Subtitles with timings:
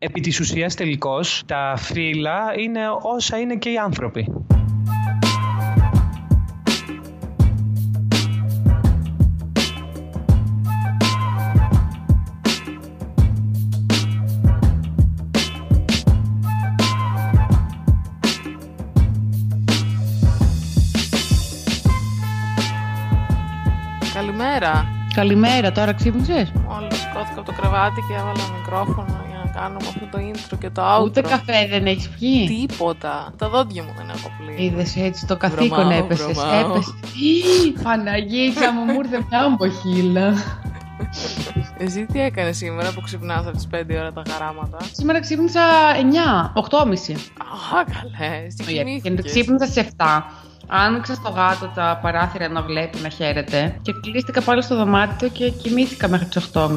[0.00, 4.32] Επί της ουσίας τελικώς τα φύλλα είναι όσα είναι και οι άνθρωποι.
[24.14, 24.86] Καλημέρα.
[25.14, 29.27] Καλημέρα, τώρα ξύπνησες; Μόλις σηκώθηκα από το κρεβάτι και έβαλα μικρόφωνο
[29.58, 30.18] για να κάνουμε αυτό το
[30.54, 31.02] intro και το outro.
[31.04, 33.32] Ούτε καφέ δεν έχεις πιει; Τίποτα.
[33.38, 34.64] Τα δόντια μου δεν έχω πλύνει.
[34.64, 36.26] Είδες έτσι το καθήκον Βρωμάω, έπεσες.
[36.26, 36.70] βρωμάω.
[36.70, 36.94] Έπεσες.
[37.66, 40.32] Ι, Παναγίτσα μου, μου ήρθε μια αμποχύλα.
[41.78, 44.76] Εσύ τι έκανες σήμερα που ξυπνάς από τις 5 ώρα τα χαράματα.
[44.92, 45.60] Σήμερα ξύπνησα
[45.96, 47.16] 9, 8.30.
[47.74, 48.46] Α, καλέ.
[48.56, 49.24] Τι Και κοιμήθηκες.
[49.24, 50.04] ξύπνησα σε 7.
[50.70, 53.74] Άνοιξα στο γάτο τα παράθυρα να βλέπει, να χαίρεται.
[53.82, 56.68] Και κλείστηκα πάλι στο δωμάτιο και κοιμήθηκα μέχρι τις 8.30.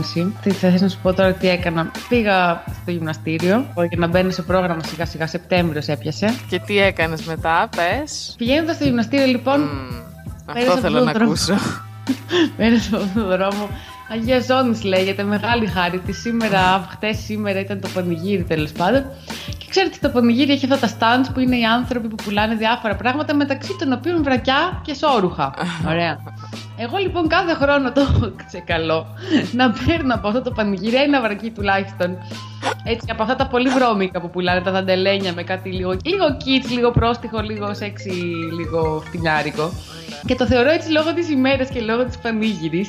[0.41, 1.91] Τι θα να σου πω τώρα τι έκανα.
[2.09, 5.27] Πήγα στο γυμναστήριο για να μπαίνω σε πρόγραμμα σιγά σιγά.
[5.27, 6.35] Σεπτέμβριος έπιασε.
[6.49, 8.33] Και τι έκανες μετά, πες.
[8.37, 10.01] Πηγαίνοντας στο γυμναστήριο λοιπόν, Μμμ,
[10.45, 11.31] πέρασε Αυτό θέλω αυτόν να τον δρόμο.
[11.31, 11.53] ακούσω.
[12.57, 13.69] Πέρασε από τον δρόμο.
[14.13, 16.11] Αγία Ζώνης λέγεται, μεγάλη χάρη τη.
[16.11, 19.03] Σήμερα, χτες σήμερα ήταν το πανηγύρι τέλος πάντων.
[19.57, 22.95] Και ξέρετε, το πανηγύρι έχει αυτά τα stands που είναι οι άνθρωποι που πουλάνε διάφορα
[22.95, 25.53] πράγματα, μεταξύ των οποίων βρακιά και σόρουχα.
[25.87, 26.19] Ωραία.
[26.83, 29.07] Εγώ λοιπόν κάθε χρόνο το έχω ξεκαλώ
[29.51, 32.17] να παίρνω από αυτό το πανηγύρι ένα βρακί τουλάχιστον.
[32.83, 36.71] Έτσι, από αυτά τα πολύ βρώμικα που πουλάνε, τα δαντελένια με κάτι λίγο, λίγο kids,
[36.71, 38.09] λίγο πρόστιχο, λίγο σεξι,
[38.57, 39.71] λίγο φτηνιάρικο.
[40.25, 42.85] Και το θεωρώ έτσι λόγω της ημέρας και λόγω της πανήγυρη.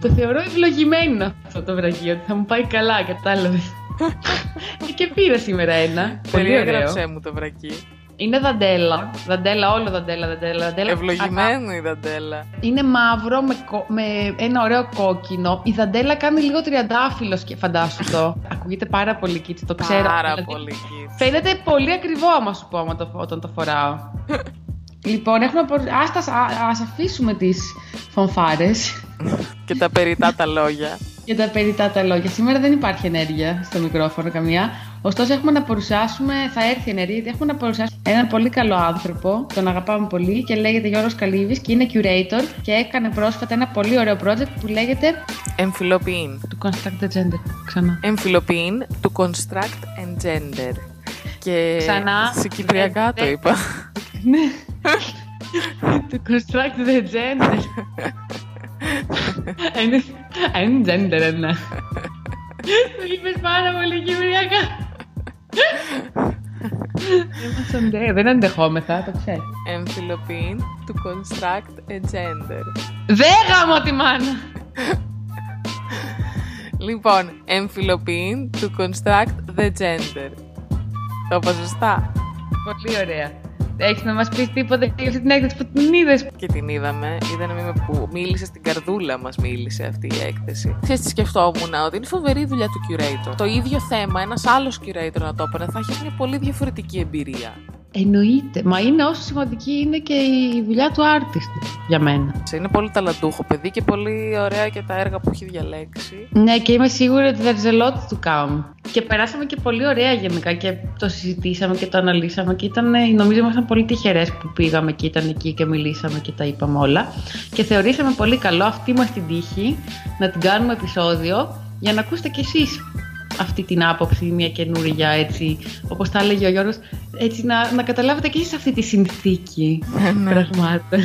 [0.00, 2.12] Το θεωρώ ευλογημένο αυτό το βραγείο.
[2.12, 3.72] Ότι θα μου πάει καλά, κατάλαβες.
[4.96, 6.20] και πήρα σήμερα ένα.
[6.30, 6.64] Πολύ ωραίο.
[6.64, 7.72] Περιέγραψέ μου το βρακί.
[8.22, 9.10] Είναι δαντέλα.
[9.26, 10.64] Δαντέλα, όλο δαντέλα, δαντέλα.
[10.64, 10.90] δαντέλα.
[10.90, 12.46] Ευλογημένο η δαντέλα.
[12.60, 14.02] Είναι μαύρο με, κο- με
[14.36, 15.60] ένα ωραίο κόκκινο.
[15.64, 18.36] Η δαντέλα κάνει λίγο τριαντάφυλλος, και φαντάσου το.
[18.52, 20.02] Ακούγεται πάρα πολύ κίτσι, το ξέρω.
[20.02, 21.14] Πάρα Δηλαδή, πολύ kids.
[21.18, 23.96] Φαίνεται πολύ ακριβό άμα σου πω άμα το, όταν το φοράω.
[25.10, 25.74] λοιπόν, έχουμε απο...
[25.74, 27.60] ας, τα- α- ας αφήσουμε τις
[28.10, 29.04] φωνφάρες
[29.64, 30.98] Και τα περιτά τα λόγια.
[31.30, 32.30] Και τα περιτά τα λόγια.
[32.30, 34.70] Σήμερα δεν υπάρχει ενέργεια στο μικρόφωνο καμία.
[35.02, 39.46] Ωστόσο έχουμε να παρουσιάσουμε, θα έρθει ενέργεια, γιατί έχουμε να παρουσιάσουμε έναν πολύ καλό άνθρωπο,
[39.54, 43.98] τον αγαπάμε πολύ και λέγεται Γιώργος Καλύβης και είναι curator και έκανε πρόσφατα ένα πολύ
[43.98, 45.14] ωραίο project που λέγεται
[45.56, 46.40] Εμφυλοποιήν.
[46.48, 47.40] To Construct the Gender.
[47.66, 47.98] Ξανά.
[48.02, 50.72] Εμφυλοποιήν του Construct and Gender.
[51.38, 52.32] Και Ξανά.
[52.40, 53.30] σε κυπριακά το Ναι.
[53.30, 53.56] είπα.
[54.32, 54.38] Ναι.
[56.10, 57.58] to construct the gender.
[60.62, 61.52] Είναι, είναι gender, ναι.
[62.96, 64.88] Το είπες πάρα πολύ κυπριακά.
[67.44, 69.42] Είμαστε ντε- Δεν αντεχόμεθα, το ξέρεις.
[69.76, 72.62] Εμφυλοποιήν του Construct and Gender.
[73.06, 74.36] Δεν γάμω τη μάνα.
[76.78, 80.30] Λοιπόν, εμφυλοποιήν του Construct the Gender.
[81.28, 82.12] Το είπα σωστά;
[82.64, 83.30] Πολύ ωραία.
[83.82, 87.18] Έχεις να μας πεις τίποτα για αυτή την έκθεση που την είδες; Και την είδαμε.
[87.34, 90.76] Είδαμε με που μίλησε στην καρδούλα μας μίλησε αυτή η έκθεση.
[90.82, 93.34] Ξέρεις τι σκεφτόμουν, ότι είναι φοβερή η δουλειά του curator.
[93.36, 97.52] Το ίδιο θέμα, ένας άλλος curator να το έπαιρνε, θα έχει μια πολύ διαφορετική εμπειρία.
[97.92, 98.62] Εννοείται.
[98.64, 102.42] Μα είναι όσο σημαντική είναι και η δουλειά του artist για μένα.
[102.54, 106.28] Είναι πολύ ταλαντούχο παιδί και πολύ ωραία και τα έργα που έχει διαλέξει.
[106.30, 108.64] Ναι, και είμαι σίγουρη ότι there's a lot to come.
[108.92, 113.38] Και περάσαμε και πολύ ωραία γενικά και το συζητήσαμε και το αναλύσαμε και ήταν, νομίζω
[113.38, 117.12] ήμασταν πολύ τυχερές που πήγαμε και ήταν εκεί και μιλήσαμε και τα είπαμε όλα.
[117.54, 119.76] Και θεωρήσαμε πολύ καλό αυτή μας την τύχη
[120.18, 122.80] να την κάνουμε επεισόδιο για να ακούσετε κι εσείς
[123.40, 125.58] αυτή την άποψη, μια καινούργια έτσι,
[125.88, 126.76] όπως τα έλεγε ο Γιώργος,
[127.18, 129.82] έτσι να, να καταλάβετε κι εσείς αυτή τη συνθήκη
[130.14, 130.30] Ναι.
[130.30, 131.00] πραγμάτων.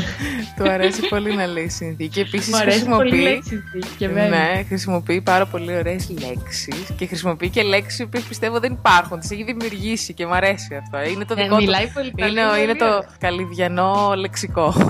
[0.57, 2.19] Του αρέσει πολύ να λέει συνθήκη.
[2.19, 3.23] Επίσης Μου αρέσει πολύ χρησιμοποιεί.
[3.23, 4.29] λέει συνθήκη και βέβαια.
[4.29, 9.19] Ναι, χρησιμοποιεί πάρα πολύ ωραίες λέξεις και χρησιμοποιεί και λέξεις που πιστεύω δεν υπάρχουν.
[9.19, 11.09] Τις έχει δημιουργήσει και μου αρέσει αυτό.
[11.11, 11.61] Είναι το Ναι, δικό του.
[11.63, 13.07] μιλάει πολύ Είναι, πολύ είναι το ωραία.
[13.19, 14.73] καλυβιανό λεξικό.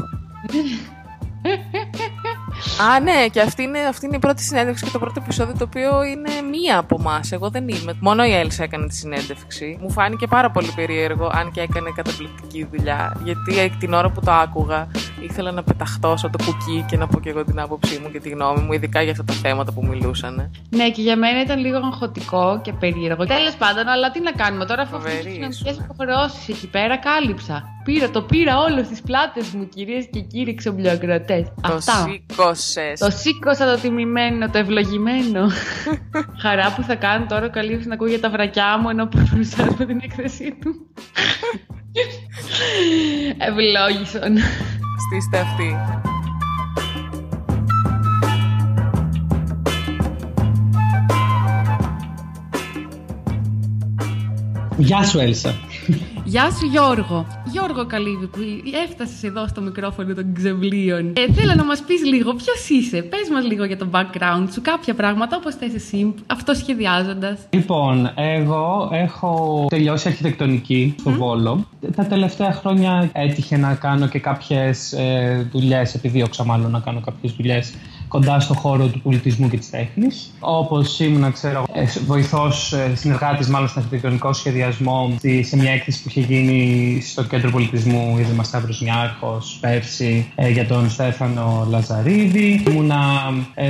[2.81, 5.63] Α, ναι, και αυτή είναι, αυτή είναι η πρώτη συνέντευξη και το πρώτο επεισόδιο το
[5.63, 7.31] οποίο είναι μία από εμάς.
[7.31, 7.93] Εγώ δεν είμαι.
[7.99, 9.77] Μόνο η Έλσα έκανε τη συνέντευξη.
[9.81, 13.21] Μου φάνηκε πάρα πολύ περίεργο, αν και έκανε καταπληκτική δουλειά.
[13.23, 14.87] Γιατί ε, την ώρα που το άκουγα,
[15.21, 18.19] ήθελα να πεταχτώ σαν το κουκί και να πω και εγώ την άποψή μου και
[18.19, 20.51] τη γνώμη μου, ειδικά για αυτά τα θέματα που μιλούσαν.
[20.69, 23.25] Ναι, και για μένα ήταν λίγο αγχωτικό και περίεργο.
[23.25, 25.83] Τέλος πάντων, αλλά τι να κάνουμε τώρα, αφού αυτές Φοβερής τι κοινωνικέ ήσουν.
[25.83, 27.63] υποχρεώσεις εκεί πέρα κάλυψα.
[27.83, 31.53] Πήρα, το πήρα όλο στι πλάτες μου, κυρίες και κύριοι ξομπλιοκρατέ.
[31.61, 32.07] Το Αυτά.
[32.09, 32.64] σήκωσε.
[32.99, 35.49] Το σήκωσα το τιμημένο, το ευλογημένο.
[36.41, 39.99] Χαρά που θα κάνω τώρα ο Καλύβης να ακούγεται τα βρακιά μου ενώ παρουσιάζουμε την
[40.03, 40.75] έκθεσή του.
[43.47, 44.37] Ευλόγησον.
[45.05, 45.75] Στήστε αυτή.
[54.77, 55.53] Γεια σου, Έλσα.
[56.27, 57.27] Γεια σου Γιώργο.
[57.51, 58.39] Γιώργο Καλύβη που
[58.87, 61.13] έφτασες εδώ στο μικρόφωνο των ξεβλίων.
[61.15, 64.61] Ε, θέλω να μας πεις λίγο ποιος είσαι; Πες μας λίγο για το background σου,
[64.61, 67.39] κάποια πράγματα όπως θες εσύ, αυτό σχεδιάζοντας.
[67.49, 71.65] Λοιπόν, εγώ έχω τελειώσει αρχιτεκτονική στο Βόλο.
[71.95, 77.33] Τα τελευταία χρόνια έτυχε να κάνω και κάποιες ε, δουλειές, επιδίωξα μάλλον να κάνω κάποιες
[77.33, 77.73] δουλειές
[78.15, 80.33] κοντά στο χώρο του πολιτισμού και της τέχνης.
[80.39, 86.09] Όπως ήμουν, ξέρω, ε, βοηθός ε, συνεργάτης μάλλον στον αρχιτεκτονικό σχεδιασμό σε μια έκθεση που
[86.09, 92.63] είχε γίνει στο Κέντρο Πολιτισμού Ίδρυμα Σταύρος Νιάρχος πέρσι ε, για τον Στέφανο Λαζαρίδη.
[92.69, 92.99] Ήμουνα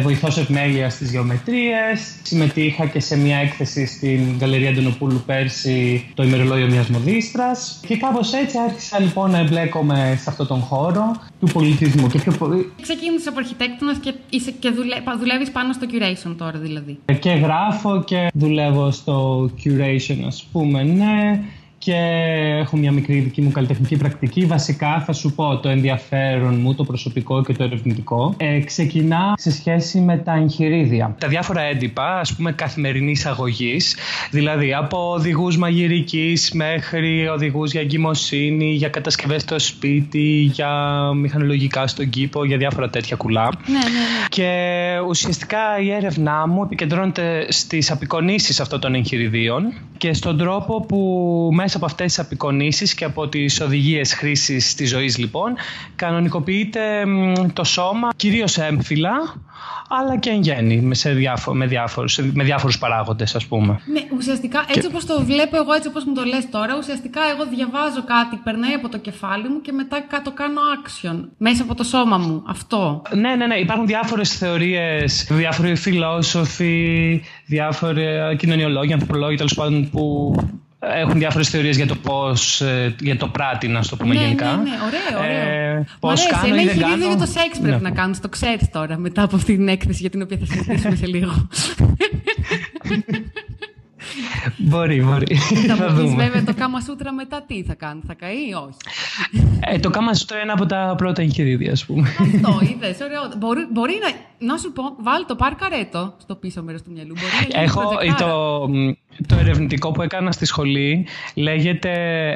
[0.01, 2.15] βοηθός επιμέλειας στις γεωμετρίες.
[2.23, 7.79] Συμμετείχα και σε μια έκθεση στην Γαλερία Αντωνοπούλου πέρσι το ημερολόγιο μιας μοδίστρας.
[7.87, 12.07] Και κάπως έτσι άρχισα λοιπόν να εμπλέκομαι σε αυτόν τον χώρο του πολιτισμού.
[12.07, 12.71] Και πιο πολύ...
[12.81, 14.95] Ξεκίνησε από αρχιτέκτονας και Είσαι και δουλε...
[15.19, 16.99] δουλεύεις πάνω στο curation τώρα δηλαδή.
[17.19, 21.43] Και γράφω και δουλεύω στο curation ας πούμε, ναι
[21.85, 21.95] και
[22.59, 24.45] έχω μια μικρή δική μου καλλιτεχνική πρακτική.
[24.45, 28.33] Βασικά θα σου πω το ενδιαφέρον μου, το προσωπικό και το ερευνητικό.
[28.37, 31.15] Ε, ξεκινά σε σχέση με τα εγχειρίδια.
[31.19, 33.97] Τα διάφορα έντυπα, ας πούμε, καθημερινής αγωγής.
[34.31, 40.69] Δηλαδή από οδηγούς μαγειρικής μέχρι οδηγούς για εγκυμοσύνη, για κατασκευές στο σπίτι, για
[41.15, 43.49] μηχανολογικά στον κήπο, για διάφορα τέτοια κουλά.
[43.65, 44.27] Ναι, ναι, ναι.
[44.29, 44.49] Και
[45.07, 51.74] ουσιαστικά η έρευνά μου επικεντρώνεται στις απεικονίσεις αυτών των εγχειριδίων και στον τρόπο που μέσα
[51.75, 55.55] από αυτές τις απεικονίσεις και από τις οδηγίες χρήσης της ζωής λοιπόν
[55.95, 57.03] κανονικοποιείται
[57.53, 59.13] το σώμα κυρίως έμφυλα
[59.89, 63.79] αλλά και εν γέννη σε διάφο, με, διάφορους, με διάφορους παράγοντες ας πούμε.
[63.85, 64.87] Ναι, ουσιαστικά έτσι και...
[64.87, 68.73] όπως το βλέπω εγώ, έτσι όπως μου το λες τώρα, ουσιαστικά εγώ διαβάζω κάτι, περνάει
[68.73, 72.43] από το κεφάλι μου και μετά το κάνω action μέσα από το σώμα μου.
[72.47, 73.01] Αυτό.
[73.13, 73.55] Ναι, ναι, ναι.
[73.55, 78.05] Υπάρχουν διάφορες θεωρίες, διάφοροι φιλόσοφοι, διάφοροι
[78.37, 80.35] κοινωνιολόγοι, ανθρωπολόγοι τέλος πάντων που
[80.93, 82.61] έχουν διάφορες θεωρίες για το πώς.
[82.61, 84.45] Ε, για το πράτη, να το πούμε ναι, γενικά.
[84.45, 85.77] Ναι, ναι, ωραίο, ωραίο.
[85.77, 87.07] Ε, πώς κάνω ή δεν κάνω.
[87.07, 87.89] για το σεξ πρέπει ναι.
[87.89, 90.95] να κάνει, το ξέρεις τώρα μετά από αυτή την έκθεση για την οποία θα συζητήσουμε
[90.95, 91.47] σε λίγο.
[94.57, 95.35] μπορεί, μπορεί.
[95.67, 98.77] Θα μου πεις βέβαια το κάμα σούτρα μετά τι θα κάνει, θα καεί ή όχι;
[99.59, 102.01] Ε, το κάμα σούτρα είναι από τα πρώτα εγχειρίδια, ας πούμε.
[102.19, 103.21] Αυτό, είδες, ωραίο.
[103.37, 107.13] Μπορεί, μπορεί να, να σου πω, βάλει το πάρκαρέτο στο πίσω μέρος του μυαλού.
[107.13, 107.81] Μπορεί να Έχω
[108.17, 108.69] το,
[109.27, 111.91] το ερευνητικό που έκανα στη σχολή λέγεται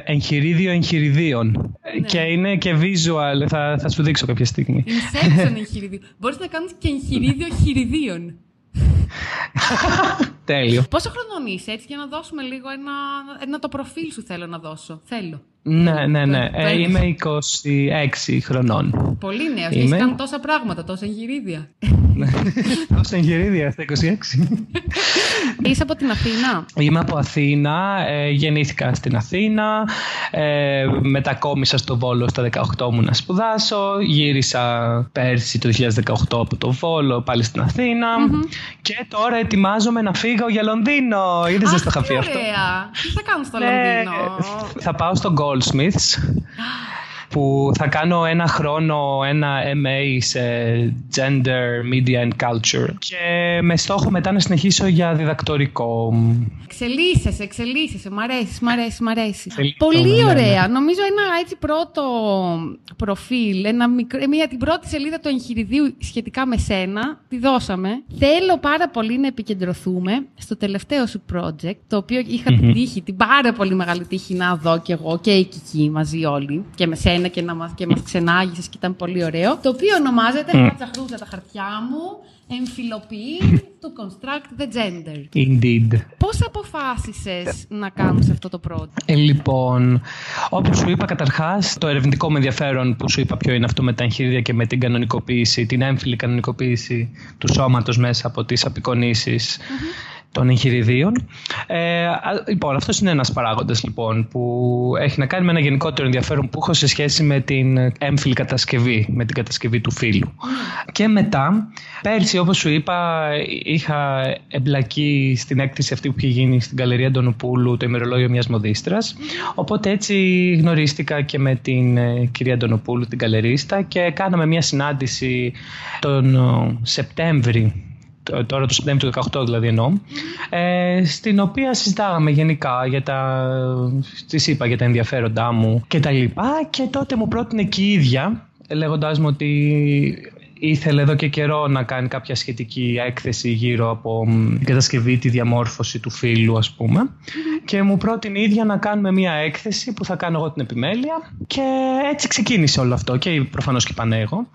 [0.06, 1.48] εγχειρίδιο εγχειριδίων.
[1.52, 2.06] Ναι.
[2.06, 3.48] Και είναι και visual.
[3.48, 4.84] Θα, θα σου δείξω κάποια στιγμή.
[4.88, 6.00] Inception εγχειριδίο.
[6.20, 8.34] Μπορείς να κάνεις και εγχειρίδιο χειριδίων.
[10.46, 10.84] Τέλειο.
[10.90, 12.92] Πόσο χρονών είσαι έτσι; Για να δώσουμε λίγο ένα,
[13.44, 15.02] ένα το προφίλ σου θέλω να δώσω.
[15.04, 15.42] Θέλω.
[15.62, 16.50] Ναι, ναι, ναι.
[16.54, 17.16] Ε, είμαι
[18.28, 19.18] 26 χρονών.
[19.20, 19.72] Πολύ νέος.
[19.74, 19.84] Είμαι...
[19.84, 21.70] Έχεις κάνει τόσα πράγματα, τόσα εγχειρίδια.
[22.16, 22.28] Ναι.
[22.96, 23.88] τόσα εγχειρίδια στα 26.
[25.64, 28.06] Είσαι από την Αθήνα; Είμαι από Αθήνα.
[28.08, 29.88] Ε, γεννήθηκα στην Αθήνα.
[30.32, 34.00] Ε, μετακόμισα στο Βόλο στα 18 μου να σπουδάσω.
[34.02, 34.62] Γύρισα
[35.12, 38.08] πέρσι το 2018 από το Βόλο πάλι στην Αθήνα.
[38.82, 41.48] Και τώρα ετοιμάζομαι να φύγω για Λονδίνο.
[41.50, 42.38] Είδες δεν το είχα πει αυτό.
[43.02, 44.38] Τι θα κάνω στο ναι, Λονδίνο;
[44.80, 46.18] Θα πάω στο Goldsmiths
[47.30, 50.40] που θα κάνω ένα χρόνο ένα MA σε
[51.16, 56.14] Gender, Media and Culture και με στόχο μετά να συνεχίσω για διδακτορικό.
[56.64, 59.52] Εξελίσσεσαι, εξελίσσεσαι, μ' αρέσει, μ' αρέσει, μ' αρέσει.
[59.78, 60.68] Πολύ ναι, ναι, ωραία.
[60.68, 60.74] Ναι.
[60.74, 62.02] Νομίζω ένα έτσι πρώτο
[62.96, 63.88] προφίλ, ένα
[64.30, 67.90] μια, την πρώτη σελίδα του εγχειριδίου σχετικά με σένα, τη δώσαμε.
[68.18, 73.16] Θέλω πάρα πολύ να επικεντρωθούμε στο τελευταίο σου project, το οποίο είχα την τύχη, την
[73.16, 76.96] πάρα πολύ μεγάλη τύχη να δω κι εγώ και η Κική μαζί όλοι και με
[76.96, 79.58] σένα και, να μας, και μας ξενάγησες και ήταν πολύ ωραίο.
[79.58, 80.72] Το οποίο ονομάζεται, mm.
[80.80, 82.02] χάτσα τα χαρτιά μου,
[82.58, 83.38] εμφυλοποιεί
[83.82, 85.18] to construct the gender.
[85.36, 86.02] Indeed.
[86.18, 89.04] Πώς αποφάσισες να κάνεις αυτό το project?
[89.06, 90.02] Ε, λοιπόν,
[90.50, 93.94] όπως σου είπα καταρχάς, το ερευνητικό με ενδιαφέρον που σου είπα ποιο είναι αυτό με
[93.94, 99.60] τα εγχειρίδια και με την κανονικοποίηση, την έμφυλη κανονικοποίηση του σώματος μέσα από τις απεικονίσεις
[100.32, 101.28] των εγχειριδίων.
[101.68, 102.08] Ε,
[102.48, 106.60] λοιπόν, αυτός είναι ένας παράγοντας λοιπόν, που έχει να κάνει με ένα γενικότερο ενδιαφέρον που
[106.62, 110.34] έχω σε σχέση με την έμφυλη κατασκευή, με την κατασκευή του φύλου.
[110.92, 111.68] Και μετά,
[112.02, 113.30] πέρσι, όπως σου είπα,
[113.64, 119.16] είχα εμπλακεί στην έκθεση αυτή που είχε γίνει στην Καλερία Αντωνοπούλου, το ημερολόγιο μιας μοδίστρας.
[119.56, 120.16] Οπότε έτσι
[120.62, 125.54] γνωρίστηκα και με την ε, κυρία Αντωνοπούλου, την καλερίστα, και κάναμε μια συνάντηση
[126.00, 127.89] τον ε, Σεπτέμβρη
[128.46, 129.92] τώρα το Σεπτέμβριο του 2018 δηλαδή εννοώ,
[130.50, 133.50] ε, στην οποία συζητάγαμε γενικά για τα,
[134.28, 137.92] τις είπα για τα ενδιαφέροντά μου και τα λοιπά και τότε μου πρότεινε και η
[137.92, 144.24] ίδια λέγοντάς μου ότι ήθελε εδώ και καιρό να κάνει κάποια σχετική έκθεση γύρω από
[144.56, 147.10] την κατασκευή, τη διαμόρφωση του φίλου ας πούμε.
[147.66, 151.34] Και μου πρότεινε η ίδια να κάνουμε μια έκθεση που θα κάνω εγώ την επιμέλεια.
[151.48, 151.62] Και
[152.12, 153.18] έτσι ξεκίνησε όλο αυτό.
[153.18, 154.48] Και προφανώς και πανέγω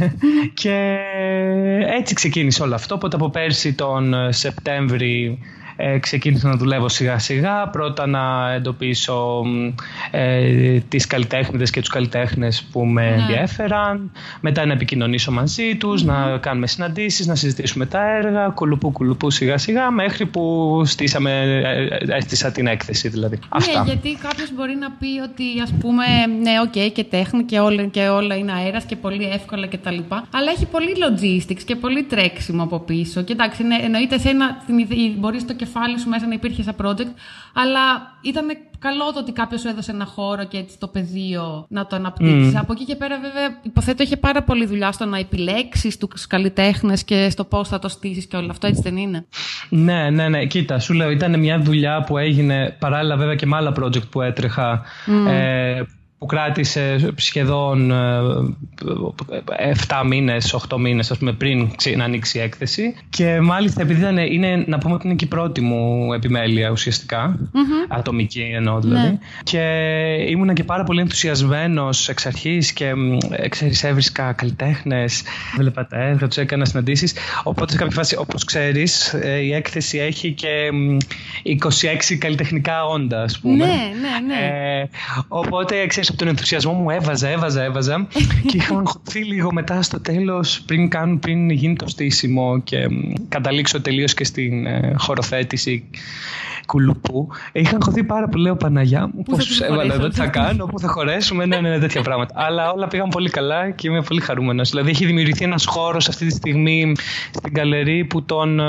[0.62, 0.96] και
[1.98, 2.94] έτσι ξεκίνησε όλο αυτό.
[2.94, 5.38] Οπότε από πέρσι τον Σεπτέμβρη
[5.84, 7.68] ε, ξεκίνησα να δουλεύω σιγά σιγά.
[7.68, 9.42] Πρώτα να εντοπίσω
[10.10, 13.16] ε, τις καλλιτέχνες και τους καλλιτέχνες που με ναι.
[13.22, 14.12] ενδιέφεραν.
[14.40, 19.58] Μετά να επικοινωνήσω μαζί τους, να κάνουμε συναντήσεις, να συζητήσουμε τα έργα, κουλουπού κουλουπού σιγά
[19.58, 21.30] σιγά, μέχρι που στήσαμε,
[22.08, 23.36] ε, έστησα την έκθεση δηλαδή.
[23.36, 23.82] Ναι, Αυτά.
[23.86, 26.04] γιατί κάποιος μπορεί να πει ότι ας πούμε,
[26.42, 29.98] ναι, okay, και τέχνη και όλα, και όλα είναι αέρας και πολύ εύκολα κτλ.
[30.10, 33.22] Αλλά έχει πολύ logistics και πολύ τρέξιμο από πίσω.
[33.22, 34.64] Και εντάξει, ναι, εννοείται σε ένα,
[35.18, 37.12] μπορείς το κεφάλι σου μέσα να υπήρχε σαν project,
[37.54, 37.80] αλλά
[38.22, 38.46] ήταν
[38.78, 42.56] καλό το ότι κάποιος σου έδωσε ένα χώρο και έτσι το πεδίο να το αναπτύξεις.
[42.56, 47.04] Από εκεί και πέρα, βέβαια, υποθέτω είχε πάρα πολλή δουλειά στο να επιλέξεις τους καλλιτέχνες
[47.04, 49.26] και στο πώς θα το στήσεις και όλο αυτό, έτσι δεν είναι;
[49.68, 50.46] Ναι, ναι, ναι.
[50.46, 54.22] Κοίτα, σου λέω, ήταν μια δουλειά που έγινε παράλληλα βέβαια και με άλλα project που
[54.22, 54.82] έτρεχα.
[55.28, 55.82] Ε,
[56.22, 57.94] που κράτησε σχεδόν 7
[60.02, 64.16] ε, μήνες, 8 μήνες ας πούμε, πριν να ανοίξει η έκθεση και μάλιστα επειδή ήταν,
[64.16, 67.86] είναι, να πούμε ότι είναι και η πρώτη μου επιμέλεια ουσιαστικά, mm-hmm.
[67.88, 69.18] ατομική εννοώ δηλαδή ναι.
[69.42, 69.60] και
[70.28, 72.92] ήμουν και πάρα πολύ ενθουσιασμένος εξ αρχής και
[73.48, 75.22] ξέρεις έβρισκα καλλιτέχνες,
[75.56, 79.98] βλέπα τα έργα τους, έκανα συναντήσεις οπότε σε κάποια φάση όπως ξέρεις ε, η έκθεση
[79.98, 80.70] έχει και
[82.10, 83.56] 26 καλλιτεχνικά όντα ας πούμε.
[83.56, 84.80] Ναι, ναι, ναι.
[84.80, 84.88] Ε,
[85.28, 88.06] οπότε ξέρεις από τον ενθουσιασμό μου έβαζα, έβαζα, έβαζα
[88.46, 92.88] και είχα αγχωθεί λίγο μετά στο τέλος πριν, κάνουν, πριν γίνει το στήσιμο και
[93.28, 95.90] καταλήξω τελείως και στην ε, χωροθέτηση
[96.66, 97.28] κουλουπού.
[97.52, 100.78] Είχα αγχωθεί πάρα πολύ, λέω Παναγιά μου, πώς του έβαλα εδώ, τι θα κάνω, πού
[100.78, 102.34] θα χωρέσουμε, ναι, ναι, ναι, τέτοια πράγματα.
[102.36, 104.70] Αλλά όλα πήγαν πολύ καλά και είμαι πολύ χαρούμενος.
[104.70, 106.92] Δηλαδή, έχει δημιουργηθεί ένας χώρος αυτή τη στιγμή
[107.30, 108.64] στην καλερί που, τον, ε,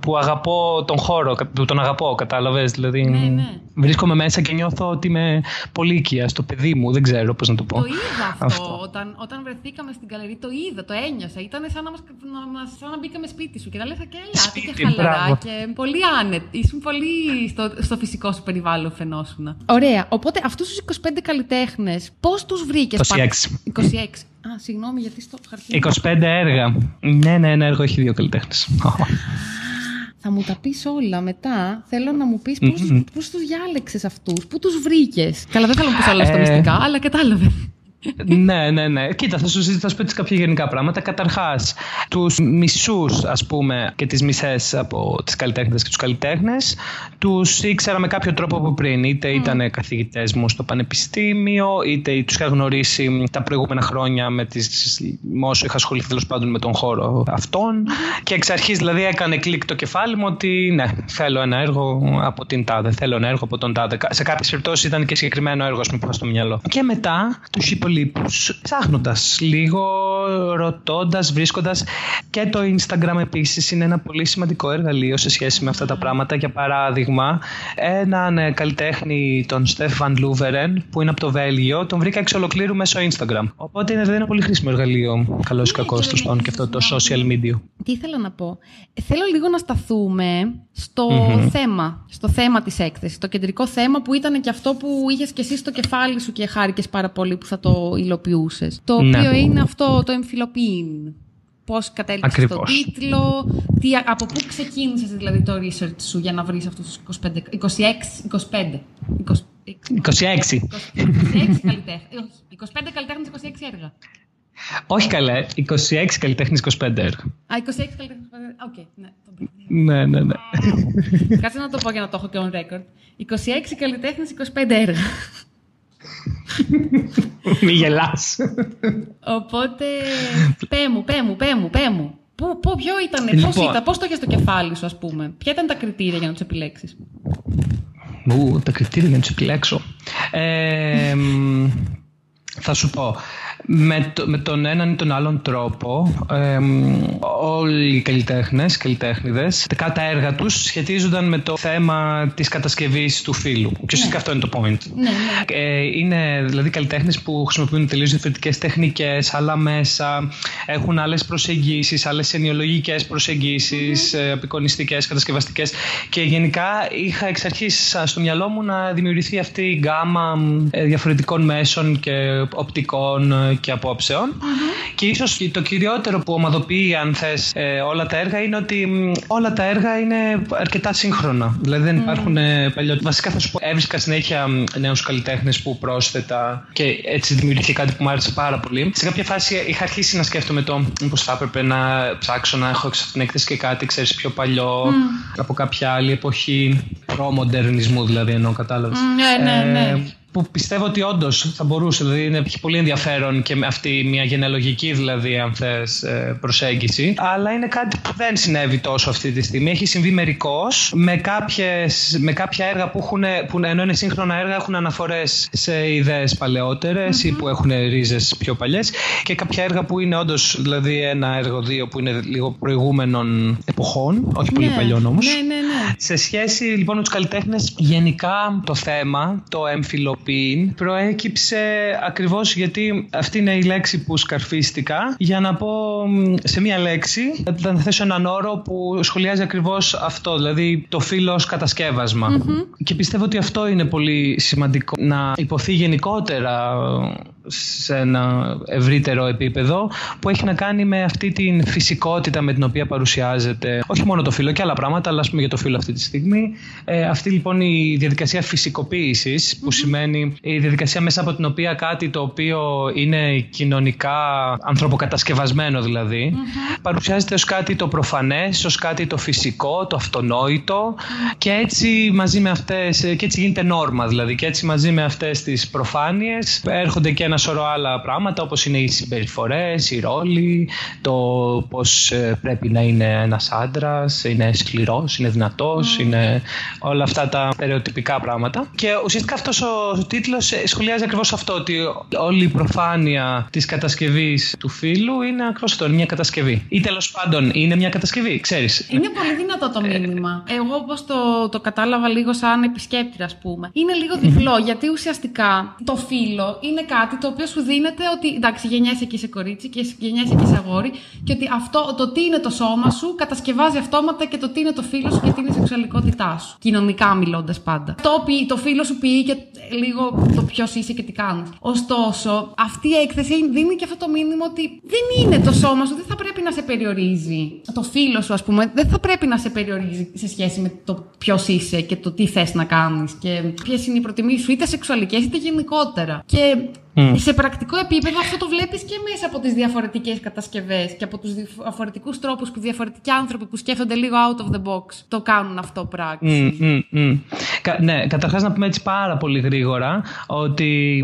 [0.00, 2.72] που αγαπώ τον χώρο, που τον αγαπώ, κατάλαβες.
[2.72, 3.42] Δηλαδή, ναι, ναι.
[3.74, 7.54] Βρίσκομαι μέσα και νιώθω ότι είμαι πολύ οικία στο παιδί μου, δεν ξέρω πώς να
[7.54, 7.80] το πω.
[7.80, 8.44] Το είδα αυτό.
[8.44, 8.78] αυτό.
[8.82, 11.40] Όταν, όταν βρεθήκαμε στην καλερί, το είδα, το ένιωσα.
[11.40, 12.00] Ήταν σαν να, μας,
[12.52, 15.98] να, σαν να μπήκαμε σπίτι σου και τα λε και έλα, και χαλαρά και πολύ
[16.20, 16.42] άνετ.
[16.50, 19.56] Ήσουν πολύ στο, στο φυσικό σου περιβάλλον φαινόσουν.
[19.66, 20.06] Ωραία.
[20.08, 23.16] Οπότε αυτούς τους 25 καλλιτέχνες, πώς τους βρήκες, 26.
[23.72, 24.24] 26.
[24.46, 25.82] Α, συγγνώμη, γιατί στο χαρτί.
[26.02, 26.76] 25 έργα.
[27.00, 28.68] Ναι, ναι, ένα έργο έχει δύο καλλιτέχνες.
[30.26, 31.84] Θα μου τα πεις όλα μετά.
[31.86, 33.04] Θέλω να μου πεις πώς, mm-hmm.
[33.14, 35.44] πώς τους διάλεξες αυτούς, πού τους βρήκες.
[35.50, 36.38] Καλά, δεν θέλω να πεις όλα στα ε...
[36.38, 37.52] μυστικά, αλλά κατάλαβε
[38.24, 39.08] ναι, ναι, ναι.
[39.12, 41.00] Κοίτα, θα σου ζητήσω πω κάποια γενικά πράγματα.
[41.00, 41.74] Καταρχάς,
[42.08, 46.76] τους μισούς, ας πούμε, και τις μισές από τις καλλιτέχνες και τους καλλιτέχνες,
[47.18, 49.04] τους ήξερα με κάποιο τρόπο από πριν.
[49.04, 49.34] Είτε mm.
[49.34, 55.00] ήταν καθηγητές μου στο πανεπιστήμιο, είτε τους είχα γνωρίσει τα προηγούμενα χρόνια με τις,
[55.40, 57.86] όσο είχα ασχοληθεί τέλος πάντων με τον χώρο αυτών.
[58.22, 62.46] Και εξ αρχής δηλαδή έκανε κλικ το κεφάλι μου ότι ναι, θέλω ένα έργο από
[62.46, 63.98] την τάδε, θέλω ένα έργο από τον τάδε.
[64.10, 66.60] Σε κάποιες περιπτώσεις ήταν και συγκεκριμένο έργο, ας πούμε, στο μυαλό.
[66.68, 69.84] Και μετά τους είπα υπολείπους ψάχνοντας λίγο,
[70.56, 71.84] ρωτώντας, βρίσκοντας
[72.30, 76.36] και το Instagram επίσης είναι ένα πολύ σημαντικό εργαλείο σε σχέση με αυτά τα πράγματα.
[76.36, 77.40] Για παράδειγμα,
[77.74, 82.74] έναν ε, καλλιτέχνη, τον Στέφαν Λούβερεν, που είναι από το Βέλγιο, τον βρήκα εξ ολοκλήρου
[82.74, 83.48] μέσω Instagram.
[83.56, 87.32] Οπότε είναι ένα πολύ χρήσιμο εργαλείο, καλός ή κακός, τέλο πάντων, και αυτό το social
[87.32, 87.60] media.
[87.84, 88.58] Τι ήθελα να πω.
[89.02, 91.08] Θέλω λίγο να σταθούμε στο
[91.50, 95.40] θέμα, στο θέμα της έκθεσης, το κεντρικό θέμα που ήταν και αυτό που είχες και
[95.40, 98.80] εσύ στο κεφάλι σου και χάρηκες πάρα πολύ που θα το υλοποιούσες.
[98.84, 99.18] Το ναι.
[99.18, 101.14] οποίο είναι αυτό το εμφυλοποιήν.
[101.64, 103.46] Πώς κατέληξες στο τίτλο,
[103.80, 107.82] τι, από πού ξεκίνησες δηλαδή το research σου για να βρεις αυτούς τους 25, 26,
[108.50, 108.80] 25.
[109.24, 109.74] 26.
[110.02, 110.58] 26.
[110.94, 112.44] 26 καλλιτέχνες.
[112.50, 113.92] 25 καλλιτέχνες, 26 έργα.
[114.86, 117.24] Όχι καλά, 26 καλλιτέχνες, 25 έργα.
[117.46, 118.26] Α, 26 καλλιτέχνες,
[118.66, 119.12] οκ, ναι.
[119.68, 120.34] Ναι, ναι, ναι.
[121.40, 122.82] Κάτσε να το πω για να το έχω και on record.
[123.18, 125.00] 26 καλλιτέχνες, 25 έργα.
[127.60, 128.36] Μη γελάς.
[129.24, 129.84] Οπότε,
[130.68, 132.18] πέ μου, πέ μου, πέ μου, πέ μου.
[132.34, 135.34] Πού, πού, ποιο ήταν, λοιπόν, πώς ήταν, πώς το είχες στο κεφάλι σου, ας πούμε;
[135.38, 136.96] Ποια ήταν τα κριτήρια για να τους επιλέξεις;
[138.30, 139.80] Ου, τα κριτήρια για να τους επιλέξω.
[140.30, 141.14] Ε,
[142.60, 143.16] θα σου πω
[143.66, 146.58] με, το, με τον έναν ή τον άλλον τρόπο ε,
[147.40, 153.72] όλοι οι καλλιτέχνες, καλλιτέχνιδες τα έργα τους σχετίζονταν με το θέμα της κατασκευής του φίλου
[153.80, 154.18] ουσιαστικά ναι.
[154.18, 155.10] αυτό είναι το point ναι, ναι.
[155.46, 160.32] Ε, είναι δηλαδή καλλιτέχνες που χρησιμοποιούν τελείως διαφορετικές τεχνικές άλλα μέσα,
[160.66, 164.32] έχουν άλλες προσεγγίσεις άλλες ενοιολογικές προσεγγίσεις mm-hmm.
[164.32, 165.72] απεικονιστικές, κατασκευαστικές
[166.08, 170.38] και γενικά είχα εξ αρχής στο μυαλό μου να δημιουργηθεί αυτή η γκάμα
[170.70, 174.34] ε, διαφορετικών μέσων και οπτικών και απόψεων
[174.94, 179.52] Και ίσως το κυριότερο που ομαδοποιεί, αν θες, ε, όλα τα έργα είναι ότι όλα
[179.52, 181.56] τα έργα είναι αρκετά σύγχρονα.
[181.60, 182.72] Δηλαδή δεν υπάρχουν mm.
[182.74, 183.00] παλιότερα.
[183.02, 184.46] Βασικά θα σου πω, έβρισκα συνέχεια
[184.78, 188.92] νέους καλλιτέχνες που πρόσθετα και έτσι δημιουργήθηκε κάτι που μου άρεσε πάρα πολύ.
[188.94, 191.78] Σε κάποια φάση είχα αρχίσει να σκέφτομαι το μήπως θα έπρεπε να
[192.18, 194.92] ψάξω να έχω εξ την έκθεση και κάτι, ξέρεις, πιο παλιό
[195.36, 198.98] από κάποια άλλη εποχή προ-μοντερνισμού, δηλαδή εννοώ, κατάλαβες.
[199.16, 199.88] ναι, ναι, ναι.
[199.88, 200.02] Ε,
[200.34, 204.24] που πιστεύω ότι όντως θα μπορούσε, δηλαδή είναι, έχει πολύ ενδιαφέρον και με αυτή μια
[204.24, 207.14] γενεαλογική δηλαδή αν θες ε, προσέγγιση.
[207.16, 209.70] Αλλά είναι κάτι που δεν συνέβη τόσο αυτή τη στιγμή.
[209.70, 211.20] Έχει συμβεί μερικώς με,
[212.18, 217.24] με κάποια έργα που, έχουν, που ενώ είναι σύγχρονα έργα έχουν αναφορές σε ιδέες παλαιότερες
[217.24, 218.92] ή που έχουν ρίζες πιο παλιές.
[219.22, 224.32] Και κάποια έργα που είναι όντως δηλαδή ένα έργο δύο που είναι λίγο προηγούμενων εποχών
[224.34, 225.26] όχι πολύ ναι, παλιών όμως.
[225.26, 225.94] Ναι, ναι, ναι.
[225.96, 230.18] σε σχέση λοιπόν με τους καλλιτέχνες γενικά το θέμα το έμφυλο
[230.76, 231.56] προέκυψε
[232.06, 235.14] ακριβώς γιατί αυτή είναι η λέξη που σκαρφίστηκα.
[235.18, 235.68] Για να πω
[236.42, 237.20] σε μία λέξη
[237.56, 242.40] θα θέσω έναν όρο που σχολιάζει ακριβώς αυτό δηλαδή το φύλλος ως κατασκευασμα
[242.84, 246.78] και πιστεύω ότι αυτό είναι πολύ σημαντικό να υποθεί γενικότερα
[247.46, 249.90] σε ένα ευρύτερο επίπεδο
[250.20, 254.30] που έχει να κάνει με αυτή την φυσικότητα με την οποία παρουσιάζεται όχι μόνο το
[254.30, 256.52] φύλλο και άλλα πράγματα αλλά ας πούμε για το φύλλο αυτή τη στιγμή.
[256.84, 262.08] Ε, αυτή λοιπόν η διαδικασία φυσικοποίησης που σημαίνει η διαδικασία μέσα από την οποία κάτι
[262.08, 264.16] το οποίο είναι κοινωνικά
[264.62, 266.32] ανθρωποκατασκευασμένο δηλαδή
[266.82, 270.94] παρουσιάζεται ως κάτι το προφανές, ως κάτι το φυσικό, το αυτονόητο
[271.38, 275.42] και έτσι μαζί με αυτές και έτσι γίνεται νόρμα δηλαδή και έτσι μαζί με αυτές
[275.42, 280.68] τις προφάνειες έρχονται και ένα σωρό άλλα πράγματα όπως είναι οι συμπεριφορές, οι ρόλοι,
[281.00, 281.12] το
[281.70, 286.42] πώς ε, πρέπει να είναι ένας άντρας, είναι σκληρός, είναι δυνατός, είναι
[286.78, 288.66] όλα αυτά τα στερεοτυπικά πράγματα.
[288.74, 291.78] Και ουσιαστικά αυτός ο τίτλος ε, σχολιάζει ακριβώς αυτό, ότι
[292.16, 296.66] όλη η προφάνεια της κατασκευής του φίλου είναι ακριβώς αυτό, είναι μια κατασκευή.
[296.68, 298.86] Ή τέλος πάντων είναι μια κατασκευή, ξέρεις.
[298.90, 300.44] Είναι πολύ δυνατό το μήνυμα.
[300.48, 303.70] Εγώ όπως το, το κατάλαβα λίγο σαν επισκέπτη ας πούμε.
[303.72, 308.66] Είναι λίγο διπλό, γιατί ουσιαστικά το φίλο είναι κάτι το οποίο σου δίνεται ότι εντάξει,
[308.66, 310.92] γεννιέσαι και σε κορίτσι και γεννιέσαι και σε αγόρι
[311.24, 314.72] και ότι αυτό, το τι είναι το σώμα σου κατασκευάζει αυτόματα και το τι είναι
[314.72, 316.56] το φίλο σου και τι είναι η σεξουαλικότητά σου.
[316.58, 317.94] Κοινωνικά μιλώντας πάντα.
[318.02, 319.36] Το, το φίλο σου πει και
[319.78, 319.93] λίγο
[320.36, 321.50] το ποιος είσαι και τι κάνεις.
[321.60, 325.94] Ωστόσο, αυτή η έκθεση δίνει και αυτό το μήνυμα ότι δεν είναι το σώμα σου,
[325.94, 327.60] δεν θα πρέπει να σε περιορίζει.
[327.74, 331.04] Το φίλο σου, ας πούμε, δεν θα πρέπει να σε περιορίζει σε σχέση με το
[331.18, 334.66] ποιος είσαι και το τι θες να κάνεις και ποιες είναι οι προτιμήσεις σου, είτε
[334.66, 336.22] σεξουαλικές είτε γενικότερα.
[336.26, 336.56] Και
[336.96, 337.12] Mm.
[337.16, 341.34] Σε πρακτικό επίπεδο αυτό το βλέπεις και μέσα από τις διαφορετικές κατασκευές και από τους
[341.34, 345.84] διαφορετικούς τρόπους που διαφορετικοί άνθρωποι που σκέφτονται λίγο out of the box το κάνουν αυτό
[345.84, 346.58] πράξη.
[346.60, 347.18] Mm, mm,
[347.80, 350.96] ναι, καταρχάς να πούμε έτσι πάρα πολύ γρήγορα ότι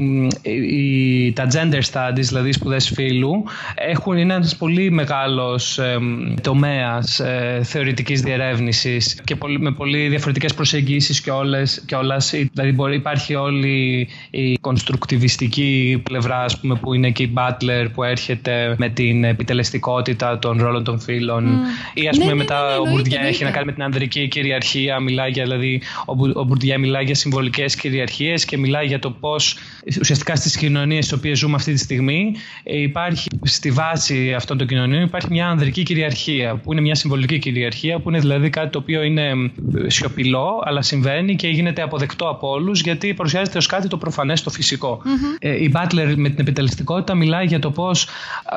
[0.43, 5.99] οι, τα gender studies, δηλαδή σπουδές φύλου, έχουν, είναι ένας πολύ μεγάλος ε,
[6.41, 12.73] τομέας ε, θεωρητικής διερεύνησης και πολύ, με πολύ διαφορετικές προσεγγίσεις και όλες, και όλας, δηλαδή
[12.73, 18.75] μπορεί, υπάρχει όλη η κονστρουκτιβιστική πλευρά, ας πούμε, που είναι και η Butler που έρχεται
[18.79, 21.47] με την επιτελεστικότητα των ρόλων των φίλων.
[21.47, 21.99] Mm.
[22.01, 24.29] Ή ας πούμε ναι, μετά ναι, ναι, ο Μπουρδιά έχει να κάνει με την ανδρική
[24.29, 25.01] κυριαρχία.
[25.01, 25.83] Μιλάει για, δηλαδή,
[26.35, 29.57] ο, Μπουρδιά μιλάει για συμβολικές κυριαρχίες και μιλάει για το πώς
[30.01, 35.03] ουσιαστικά στις κοινωνίες στις οποίες ζούμε αυτή τη στιγμή υπάρχει στη βάση αυτών των κοινωνίων
[35.03, 39.03] υπάρχει μια ανδρική κυριαρχία που είναι μια συμβολική κυριαρχία που είναι δηλαδή κάτι το οποίο
[39.03, 39.51] είναι
[39.87, 44.51] σιωπηλό αλλά συμβαίνει και γίνεται αποδεκτό από όλους γιατί παρουσιάζεται ως κάτι το προφανές, το
[44.51, 45.47] φυσικο mm-hmm.
[45.75, 48.07] Butler με την επιτελεστικότητα μιλάει για το πώς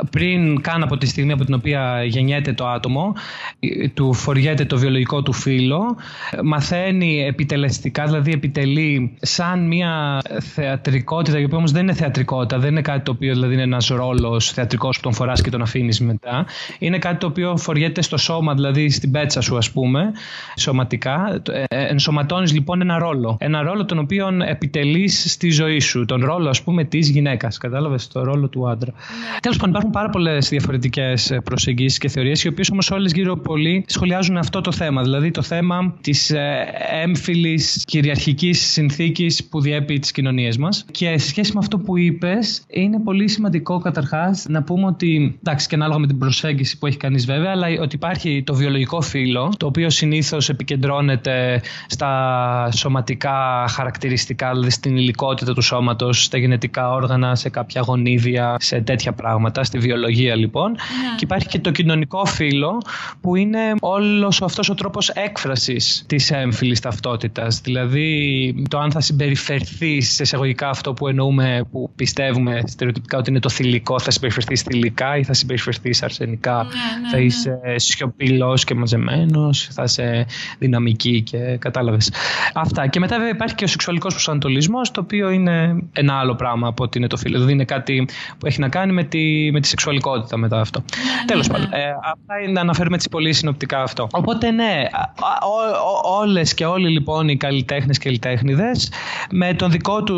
[0.09, 3.13] πριν καν από τη στιγμή από την οποία γεννιέται το άτομο
[3.59, 5.95] ε, του φοριέται το βιολογικό του φύλλο
[6.43, 10.21] μαθαίνει επιτελεστικά, δηλαδή επιτελεί σαν μια
[10.53, 13.87] θεατρικότητα η οποία όμως δεν είναι θεατρικότητα, δεν είναι κάτι το οποίο δηλαδή είναι ένας
[13.87, 16.45] ρόλος θεατρικός που τον φοράς και τον αφήνεις μετά.
[16.79, 20.11] Είναι κάτι το οποίο φοριέται στο σώμα, δηλαδή στην πέτσα σου ας πούμε
[20.57, 21.41] σωματικά.
[21.51, 23.37] Ε, ενσωματώνεις λοιπόν ένα ρόλο.
[23.39, 26.05] Ένα ρόλο τον οποίο επιτελείς στη ζωή σου.
[26.05, 27.57] Τον ρόλο ας πούμε της γυναίκας.
[27.57, 28.91] Κατάλαβες το ρόλο του άντρα.
[28.91, 29.39] Ναι.
[29.39, 33.37] Τέλος πάντων, υπάρχουν πάρα πολλές διαφορετικές ε, προσεγγίσεις και θεωρίες, οι οποίες όμως όλες γύρω
[33.37, 35.01] πολύ σχολιάζουν αυτό το θέμα.
[35.01, 36.65] Δηλαδή το θέμα της ε,
[37.03, 40.85] έμφυλης κυριαρχικής συνθήκης που διέπει τις κοινωνίες μας.
[40.91, 45.37] Και σε σχέση με αυτό που είπες, είναι πολύ σημαντικό καταρχάς να πούμε ότι.
[45.39, 49.01] εντάξει, και ανάλογα με την προσέγγιση που έχει κανείς βέβαια, αλλά ότι υπάρχει το βιολογικό
[49.01, 56.92] φύλλο, το οποίο συνήθως επικεντρώνεται στα σωματικά χαρακτηριστικά, δηλαδή στην υλικότητα του σώματος, στα γενετικά
[56.93, 60.71] όργανα, σε κάποια γονίδια, σε τέτοια πράγματα, στη βιολογία λοιπόν.
[60.71, 60.77] Ναι.
[61.15, 62.77] Και υπάρχει και το κοινωνικό φύλλο
[63.21, 67.61] που είναι όλος αυτός ο τρόπος έκφρασης της έμφυλης ταυτότητας.
[67.61, 73.39] Δηλαδή το αν θα συμπεριφερθεί σε εισαγωγικά αυτό που εννοούμε, που πιστεύουμε στερεοτυπικά ότι είναι
[73.39, 76.55] το θηλυκό, θα συμπεριφερθείς θηλυκά ή θα συμπεριφερθείς αρσενικά.
[76.63, 76.69] Ναι,
[77.01, 80.25] ναι, θα είσαι σιωπηλός και μαζεμένος, θα είσαι
[80.59, 82.11] δυναμική και κατάλαβες.
[82.53, 82.87] Αυτά.
[82.87, 86.82] Και μετά βέβαια υπάρχει και ο σεξουαλικός προσανατολισμός, το οποίο είναι ένα άλλο πράγμα από
[86.83, 87.35] ότι είναι το φίλο.
[87.35, 90.79] Δηλαδή είναι κάτι που έχει να κάνει με τη, με τη σεξουαλικότητα μετά αυτό.
[90.79, 91.67] Ναι, Τέλος πάντων.
[91.71, 94.07] Ε, αυτά είναι να αναφέρουμε έτσι πολύ συνοπτικά αυτό.
[94.11, 94.83] Οπότε ναι,
[96.21, 98.91] όλες και όλοι λοιπόν οι καλλιτέχνες και καλλιτέχνηδες
[99.31, 99.55] με,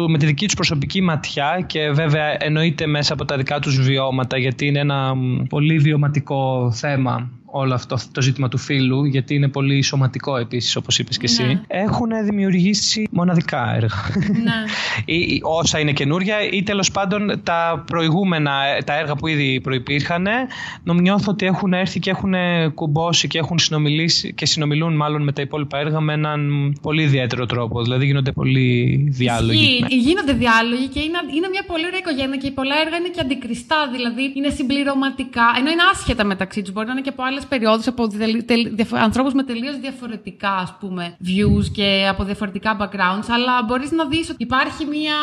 [0.08, 4.38] με τη δική τους προσωπική ματιά και βέβαια εννοείται μέσα από τα δικά τους βιώματα,
[4.38, 5.13] γιατί είναι ένα
[5.49, 11.00] πολύ βιωματικό θέμα όλο αυτό το ζήτημα του φίλου, γιατί είναι πολύ σωματικό επίσης, όπως
[11.00, 11.62] είπες και εσύ, ναι.
[11.68, 13.96] έχουν δημιουργήσει μοναδικά έργα.
[14.44, 14.54] Ναι.
[15.15, 18.52] ή, όσα είναι καινούρια, ή τέλος πάντων τα προηγούμενα,
[18.86, 20.28] τα έργα που ήδη προπήρχαν,
[20.84, 22.34] νιώθω ότι έχουν έρθει και έχουν
[22.74, 27.46] κουμπώσει και έχουν συνομιλήσει και συνομιλούν μάλλον με τα υπόλοιπα έργα με έναν πολύ ιδιαίτερο
[27.46, 27.82] τρόπο.
[27.82, 29.80] Δηλαδή γίνονται πολύ διάλογοι.
[29.82, 29.96] Ναι.
[29.96, 33.89] Γίνονται διάλογοι και είναι, είναι μια πολύ ωραία οικογένεια και πολλά έργα είναι και αντικριστά,
[33.91, 36.74] δηλαδή είναι συμπληρωματικά, ενώ είναι άσχετα μεταξύ τους.
[36.74, 38.08] Μπορεί να είναι και από άλλες περιόδους από
[38.94, 44.30] ανθρώπους με τελείως διαφορετικά ας πούμε, views και από διαφορετικά backgrounds, αλλά μπορείς να δεις
[44.30, 45.16] ότι υπάρχει μια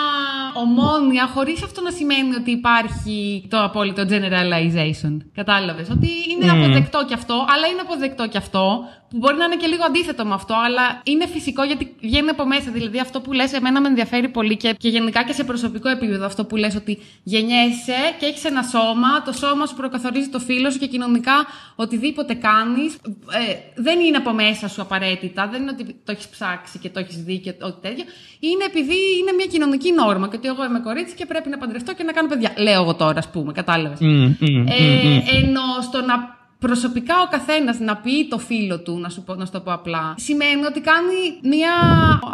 [0.55, 5.17] ομόνια χωρίς αυτό να σημαίνει ότι υπάρχει το απόλυτο generalization.
[5.35, 6.57] Κατάλαβες; Ότι είναι mm.
[6.57, 10.25] αποδεκτό και αυτό, αλλά είναι αποδεκτό και αυτό που μπορεί να είναι και λίγο αντίθετο
[10.25, 12.71] με αυτό, αλλά είναι φυσικό γιατί βγαίνει από μέσα.
[12.71, 16.25] Δηλαδή, αυτό που λες εμένα με ενδιαφέρει πολύ και, και γενικά και σε προσωπικό επίπεδο
[16.25, 20.71] αυτό που λες ότι γεννιέσαι και έχεις ένα σώμα, το σώμα σου προκαθορίζει το φίλο
[20.71, 21.47] σου και κοινωνικά
[21.77, 25.49] οτιδήποτε κάνεις ε, δεν είναι από μέσα σου απαραίτητα.
[25.49, 28.05] Δεν είναι ότι το έχεις ψάξει και το έχεις δει και ό,τι τέτοιο.
[28.41, 31.95] Είναι επειδή είναι μια κοινωνική νόρμα και ότι εγώ είμαι κορίτσι και πρέπει να παντρευτώ
[31.95, 32.53] και να κάνω παιδιά.
[32.57, 33.99] Λέω εγώ τώρα, ας πούμε, κατάλαβες.
[34.01, 39.09] Mm, mm, ε, ενώ στο να προσωπικά ο καθένας να πει το φίλο του, να
[39.09, 41.19] σου, πω, να σου το πω απλά, σημαίνει ότι κάνει
[41.55, 41.75] μια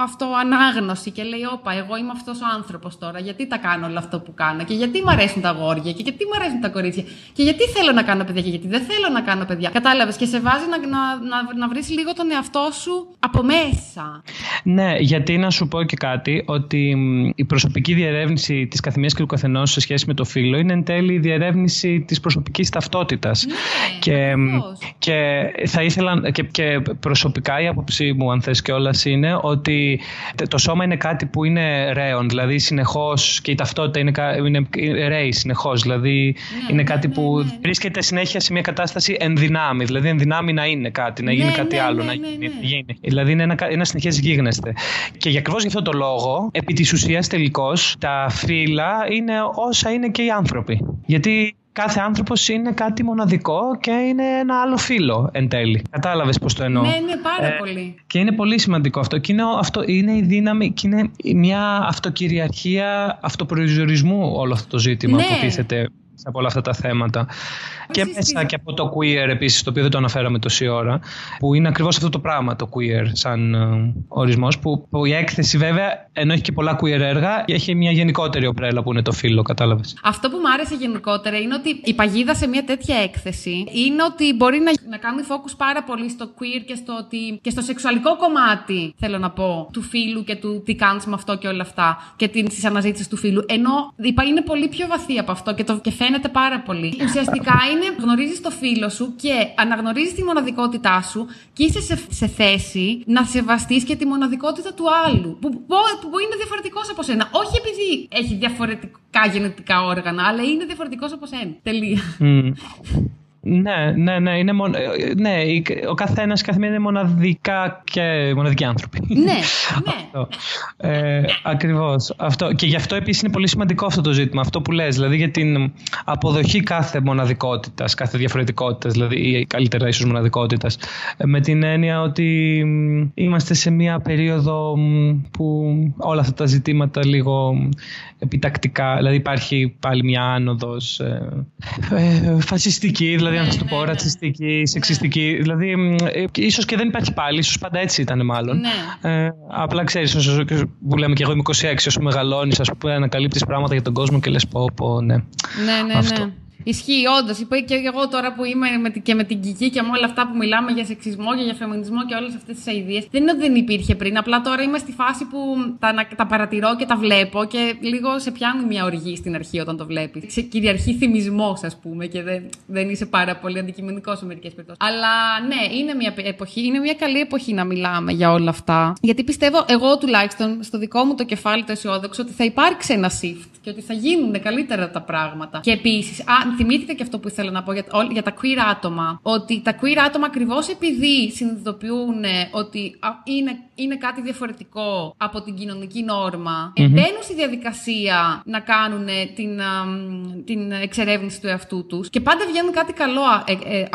[0.06, 3.18] αυτοανάγνωση και λέει: Όπα, εγώ είμαι αυτός ο άνθρωπος τώρα.
[3.26, 6.22] Γιατί τα κάνω όλο αυτό που κάνω, και γιατί μου αρέσουν τα γόρια, και γιατί
[6.28, 9.20] μου αρέσουν τα κορίτσια, και γιατί θέλω να κάνω παιδιά, και γιατί δεν θέλω να
[9.20, 9.70] κάνω παιδιά.
[9.70, 14.22] Κατάλαβες και σε βάζει να, να, να, να βρεις λίγο τον εαυτό σου από μέσα.
[14.62, 16.82] Ναι, γιατί να σου πω και κάτι, ότι
[17.36, 20.84] η προσωπική διερεύνηση της καθημερινής και του καθενός σε σχέση με το φίλο είναι εν
[20.84, 23.46] τέλει η διερεύνηση της προσωπικής ταυτότητας.
[23.46, 23.54] Ναι.
[24.00, 24.17] Και
[24.98, 30.00] και, θα ήθελα και, και προσωπικά η άποψή μου αν θες όλα είναι ότι
[30.48, 34.12] το σώμα είναι κάτι που είναι ρέον, δηλαδή συνεχώς και η ταυτότητα είναι,
[34.76, 39.16] είναι ρέει συνεχώς, δηλαδή ναι, είναι ναι, κάτι ναι, που βρίσκεται συνέχεια σε μια κατάσταση
[39.18, 43.56] ενδυνάμει, δηλαδή ενδυνάμει να είναι κάτι, να γίνει κάτι άλλο, να γίνει, δηλαδή είναι ένα,
[43.58, 44.72] ένα συνεχές γίγνεσθε.
[45.18, 49.90] Και για ακριβώς γι' αυτό το λόγο, επί της ουσίας τελικώς, τα φύλλα είναι όσα
[49.90, 50.80] είναι και οι άνθρωποι.
[51.06, 55.82] Γιατί κάθε άνθρωπος είναι κάτι μοναδικό και είναι ένα άλλο φύλλο εν τέλει.
[55.90, 57.94] Κατάλαβες πώς το εννοώ; Ναι, ναι, πάρα ε, πολύ.
[58.06, 59.18] Και είναι πολύ σημαντικό αυτό.
[59.18, 65.16] Και είναι, αυτό, είναι η δύναμη και είναι μια αυτοκυριαρχία αυτοπροϊζορισμού όλο αυτό το ζήτημα
[65.16, 65.22] ναι.
[65.22, 65.88] που τίθεται
[66.24, 67.26] από όλα αυτά τα θέματα.
[67.90, 71.00] Και μέσα και από το queer επίσης, το οποίο δεν το αναφέραμε τόση ώρα,
[71.38, 75.58] που είναι ακριβώς αυτό το πράγμα το queer σαν uh, ορισμός, που, που, η έκθεση
[75.58, 79.42] βέβαια, ενώ έχει και πολλά queer έργα, έχει μια γενικότερη ομπρέλα που είναι το φύλλο,
[79.42, 79.98] κατάλαβες.
[80.02, 84.34] Αυτό που μου άρεσε γενικότερα είναι ότι η παγίδα σε μια τέτοια έκθεση είναι ότι
[84.34, 88.16] μπορεί να, να κάνει focus πάρα πολύ στο queer και στο, ότι, και στο σεξουαλικό
[88.16, 92.12] κομμάτι, θέλω να πω, του φίλου και του τι κάνεις με αυτό και όλα αυτά
[92.16, 93.44] και τη αναζήτηση του φίλου.
[93.48, 93.94] Ενώ
[94.28, 96.90] είναι πολύ πιο βαθύ από αυτό και, το, και φαίνεται πάρα πολύ.
[97.04, 102.26] Ουσιαστικά είναι γνωρίζεις το φίλο σου και αναγνωρίζεις τη μοναδικότητά σου και είσαι σε, σε
[102.26, 105.38] θέση να σεβαστείς και τη μοναδικότητα του άλλου.
[105.40, 105.76] Που, που,
[106.10, 107.28] που είναι διαφορετικός από σένα.
[107.32, 111.52] Όχι επειδή έχει διαφορετικά γενετικά όργανα, αλλά είναι διαφορετικός από σένα.
[111.62, 112.02] Τελεία.
[113.40, 114.38] Ναι, ναι, ναι.
[114.38, 114.74] Είναι μον...
[115.16, 115.42] ναι
[115.88, 119.00] ο καθένας καθημερινά είναι μοναδικά και μοναδικοί άνθρωποι.
[119.08, 119.32] Ναι, ναι.
[120.76, 122.14] Ε, Ακριβώς.
[122.16, 122.52] Αυτό.
[122.52, 124.40] Και γι' αυτό επίσης είναι πολύ σημαντικό αυτό το ζήτημα.
[124.40, 125.72] Αυτό που λες, δηλαδή για την
[126.04, 130.78] αποδοχή κάθε μοναδικότητας, κάθε διαφορετικότητας, δηλαδή ή καλύτερα ίσως μοναδικότητας.
[131.24, 132.58] Με την έννοια ότι
[133.14, 134.78] είμαστε σε μια περίοδο
[135.30, 137.68] που όλα αυτά τα ζητήματα λίγο
[138.18, 141.46] επιτακτικά, δηλαδή υπάρχει πάλι μια άνοδος ε,
[141.90, 145.38] ε, φασιστική, δηλαδή να το πω, ρατσιστική, σεξιστική.
[145.40, 145.70] Δηλαδή,
[146.12, 148.60] ε, ίσως και δεν υπάρχει πάλι, ίσως πάντα έτσι ήταν μάλλον.
[148.60, 149.10] Ναι.
[149.10, 150.44] Ε, απλά ξέρεις, όσο
[150.88, 154.20] που λέμε και εγώ είμαι 26, όσο μεγαλώνεις, ας πούμε, ανακαλύπτεις πράγματα για τον κόσμο
[154.20, 155.14] και λες πω, πω, ναι.
[155.14, 155.22] Ναι,
[155.86, 156.24] ναι, αυτό.
[156.24, 156.32] ναι.
[156.64, 157.38] Ισχύει, όντως.
[157.38, 160.28] Είπα και εγώ τώρα που είμαι με, και με την Κική και με όλα αυτά
[160.28, 163.04] που μιλάμε για σεξισμό και για φεμινισμό και όλες αυτές τις αειδίε.
[163.10, 164.18] Δεν είναι ότι δεν υπήρχε πριν.
[164.18, 165.38] Απλά τώρα είμαι στη φάση που
[165.78, 169.76] τα, τα παρατηρώ και τα βλέπω και λίγο σε πιάνει μια οργή στην αρχή όταν
[169.76, 170.32] το βλέπεις.
[170.32, 174.84] Σε κυριαρχεί θυμισμός, ας πούμε, και δεν, δεν είσαι πάρα πολύ αντικειμενικός σε μερικές περιπτώσεις.
[174.88, 178.92] Αλλά ναι, είναι μια εποχή, είναι μια καλή εποχή να μιλάμε για όλα αυτά.
[179.00, 183.10] Γιατί πιστεύω, εγώ τουλάχιστον, στο δικό μου το κεφάλι το αισιόδοξο, ότι θα υπάρξει ένα
[183.20, 185.60] shift και ότι θα γίνουν καλύτερα τα πράγματα.
[185.62, 186.22] Και επίσης,
[186.56, 189.20] θυμήθηκα και αυτό που ήθελα να πω για, για τα queer άτομα.
[189.22, 196.02] Ότι τα queer άτομα ακριβώς επειδή συνειδητοποιούν ότι είναι, είναι κάτι διαφορετικό από την κοινωνική
[196.02, 196.88] νόρμα, mm-hmm.
[196.90, 199.60] μπαίνουν στη διαδικασία να κάνουν την,
[200.44, 203.86] την εξερεύνηση του εαυτού τους και πάντα βγαίνουν κάτι καλό ε, ε, ε,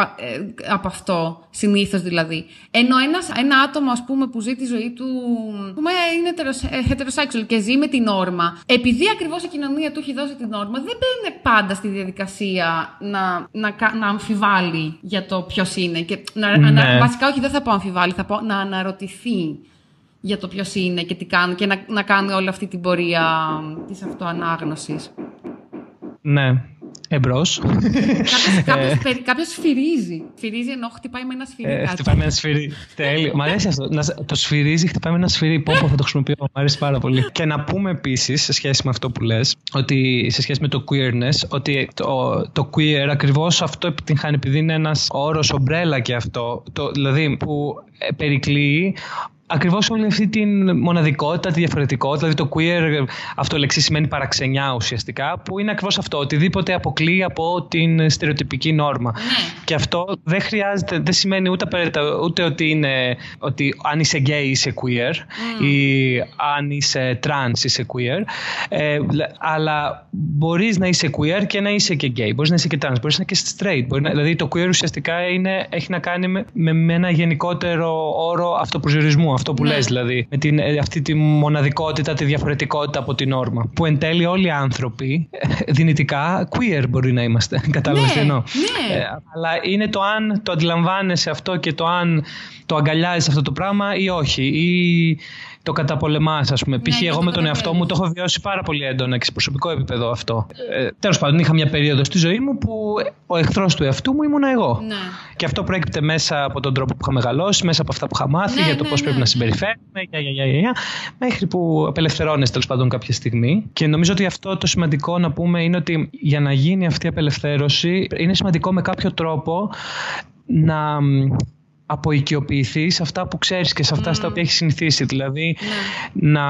[0.67, 2.46] από αυτό, συνήθως δηλαδή.
[2.72, 5.06] Ενώ ένας, ένα άτομο, ας πούμε, που ζει τη ζωή του.
[5.76, 6.34] πούμε, είναι
[6.89, 10.80] heterosexual και ζει με την όρμα, επειδή ακριβώς η κοινωνία του έχει δώσει την όρμα,
[10.80, 16.02] δεν μπαίνει πάντα στη διαδικασία να, να, να αμφιβάλλει για το ποιος είναι.
[16.02, 16.72] Και να, ναι.
[16.72, 19.60] να, βασικά, όχι, δεν θα πω αμφιβάλλει, θα πω να αναρωτηθεί
[20.26, 23.48] για το ποιος είναι και τι κάνει και να, να κάνει όλη αυτή την πορεία
[23.88, 25.14] της αυτοανάγνωσης.
[26.22, 26.62] Ναι,
[27.14, 27.62] Εμπρός.
[29.26, 30.24] Κάποιος σφυρίζει.
[30.38, 31.72] Σφυρίζει ενώ χτυπάει με ένα σφυρί.
[31.72, 32.72] Ε, χτυπάει με ένα σφυρί.
[32.96, 33.32] Τέλειο.
[33.36, 33.90] Μ' αρέσει αυτό.
[34.26, 35.60] το σφυρίζει, χτυπάει με ένα σφυρί.
[35.60, 36.36] Πω, θα το χρησιμοποιώ.
[36.40, 37.32] Μ' αρέσει πάρα πολύ.
[37.32, 40.84] Και να πούμε επίσης, σε σχέση με αυτό που λες, ότι σε σχέση με το
[40.92, 46.64] queerness, ότι το, το queer ακριβώς αυτό επιτυγχάνει επειδή είναι ένας όρος ομπρέλα και αυτό.
[46.74, 48.96] Το, δηλαδή που ε, περικλείει
[49.48, 52.28] ακριβώς όλη αυτή τη μοναδικότητα, τη διαφορετικότητα.
[52.28, 56.18] Δηλαδή το queer, αυτό λεξί σημαίνει παραξενιά ουσιαστικά, που είναι ακριβώς αυτό.
[56.18, 59.12] Οτιδήποτε αποκλείει από την στερεοτυπική νόρμα.
[59.12, 59.20] Ναι.
[59.66, 61.92] Και αυτό δεν χρειάζεται, δεν σημαίνει ούτε,
[62.24, 65.64] ούτε ότι, είναι, ότι αν είσαι gay είσαι queer mm.
[65.64, 66.20] ή
[66.56, 68.24] αν είσαι trans είσαι queer.
[68.70, 69.00] Ε,
[69.40, 72.32] αλλά μπορείς να είσαι queer και να είσαι και gay.
[72.36, 74.02] Μπορείς να είσαι και trans, μπορείς να είσαι και straight.
[74.02, 79.33] να, δηλαδή το queer ουσιαστικά είναι, έχει να κάνει με, με ένα γενικότερο όρο αυτοπροσδιορισμού
[79.34, 79.74] αυτό που ναι.
[79.74, 80.28] λες δηλαδή.
[80.30, 83.69] Με την, ε, αυτή τη μοναδικότητα, τη διαφορετικότητα από την όρμα.
[83.76, 87.62] Που εν τέλει όλοι οι άνθρωποι ε, δυνητικά queer μπορεί να είμαστε.
[87.72, 88.96] Κατάλαβες τι εννοώ; Ναι.
[88.96, 89.04] Ε,
[89.36, 92.24] αλλά είναι το αν το αντιλαμβάνεσαι αυτό και το αν
[92.65, 94.43] το αγκαλιάζεις αυτό το πράγμα ή όχι.
[94.43, 95.17] Ή
[95.63, 96.76] το καταπολεμάς, ας πούμε.
[96.76, 97.02] Ναι, Π.χ.
[97.02, 100.10] εγώ με τον εαυτό μου το έχω βιώσει πάρα πολύ έντονα και σε προσωπικό επίπεδο
[100.10, 100.47] αυτό.
[100.71, 102.95] Ε, Τέλος πάντων, είχα μια περίοδο στη ζωή μου που
[103.28, 104.82] ο εχθρός του εαυτού μου ήμουν εγώ.
[104.88, 104.95] Ναι.
[105.36, 108.30] Και αυτό προέκυπτε μέσα από τον τρόπο που είχα μεγαλώσει, μέσα από αυτά που είχα
[108.30, 109.19] μάθει ναι, για το ναι, πώς πρέπει ναι.
[109.19, 110.76] να συμπεριφέρουμε, για, για, για, για,
[111.19, 113.69] μέχρι που απελευθερώνεσαι τέλος πάντων κάποια στιγμή.
[113.73, 117.10] Και νομίζω ότι αυτό το σημαντικό να πούμε είναι ότι για να γίνει αυτή η
[117.10, 119.69] απελευθέρωση είναι σημαντικό με κάποιο τρόπο
[120.45, 120.99] να
[121.94, 125.06] αποοικιοποιηθείς σε αυτά που ξέρεις και σε αυτά στα οποία έχεις συνηθίσει.
[125.06, 126.32] Δηλαδή ναι.
[126.32, 126.46] να,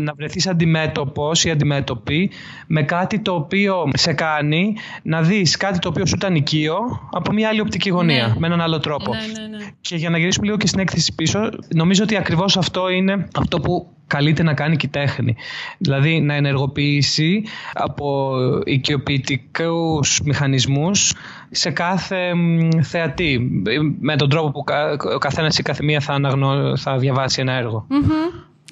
[0.00, 2.30] να βρεθείς αντιμέτωπος ή αντιμέτωπη
[2.66, 6.76] με κάτι το οποίο σε κάνει να δεις κάτι το οποίο σου ήταν οικείο
[7.12, 8.34] από μια άλλη οπτική γωνία, ναι.
[8.38, 9.12] με έναν άλλο τρόπο.
[9.14, 13.28] Ναι, και για να γυρίσουμε λίγο και στην έκθεση πίσω, νομίζω ότι ακριβώς αυτό είναι
[13.34, 15.36] αυτό που καλείται να κάνει και η τέχνη.
[15.78, 21.14] Δηλαδή να ενεργοποιήσει από οικειοποιητικούς μηχανισμούς
[21.50, 22.32] σε κάθε
[22.82, 23.62] θεατή.
[24.00, 24.64] Με τον τρόπο που
[25.14, 26.76] ο καθένας ή κάθε μία θα, αναγνω...
[26.76, 27.52] θα διαβάσει ένα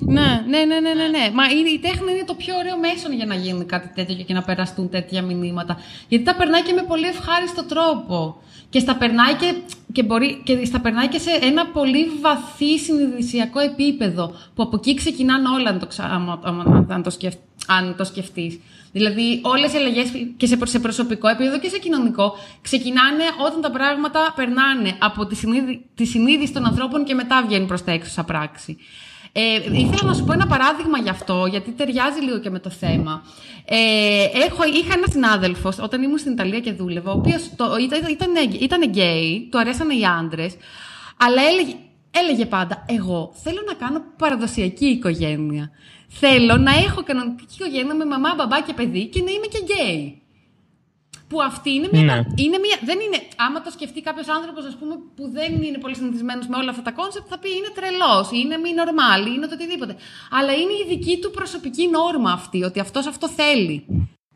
[0.00, 1.30] Ναι, ναι, ναι, ναι, ναι, ναι.
[1.34, 4.42] Μα η τέχνη είναι το πιο ωραίο μέσο για να γίνει κάτι τέτοιο και να
[4.42, 5.76] περαστούν τέτοια μηνύματα.
[6.08, 8.40] Γιατί τα περνάει και με πολύ ευχάριστο τρόπο.
[8.68, 9.54] Και στα περνάει και,
[9.92, 14.32] και, μπορεί, και στα περνάει και σε ένα πολύ βαθύ συνειδησιακό επίπεδο.
[14.54, 17.34] Που από εκεί ξεκινάνε όλα, αν το, αν, αν το, σκεφ,
[17.66, 18.60] αν το σκεφτείς.
[18.92, 23.70] Δηλαδή, όλες οι αλλαγές και σε, σε προσωπικό επίπεδο και σε κοινωνικό ξεκινάνε όταν τα
[23.70, 28.10] πράγματα περνάνε από τη, συνείδη, τη συνείδηση των ανθρώπων και μετά βγαίνουν προς τα έξω
[28.10, 28.76] σαν πράξη.
[29.38, 32.70] Ε, ήθελα να σου πω ένα παράδειγμα γι' αυτό, γιατί ταιριάζει λίγο και με το
[32.70, 33.22] θέμα.
[33.64, 37.46] Ε, έχω, είχα ένα συνάδελφο όταν ήμουν στην Ιταλία και δούλευα, ο οποίος
[37.80, 40.56] ήταν, ήταν, ήταν γκέι, του αρέσανε οι άντρες,
[41.16, 41.74] αλλά έλεγε,
[42.10, 45.70] έλεγε πάντα: Εγώ θέλω να κάνω παραδοσιακή οικογένεια.
[46.08, 50.22] Θέλω να έχω κανονική οικογένεια με μαμά, μπαμπά και παιδί και να είμαι και γκέι.
[51.28, 52.24] Που αυτή είναι μια, Ναι.
[52.34, 52.76] είναι μια.
[52.84, 53.18] Δεν είναι.
[53.36, 56.82] Άμα το σκεφτεί κάποιος άνθρωπος, ας πούμε, που δεν είναι πολύ συνηθισμένος με όλα αυτά
[56.82, 59.96] τα concept, θα πει είναι τρελός, είναι μη νορμάλ, είναι το οτιδήποτε.
[60.30, 63.86] Αλλά είναι η δική του προσωπική νόρμα αυτή, ότι αυτός αυτό θέλει.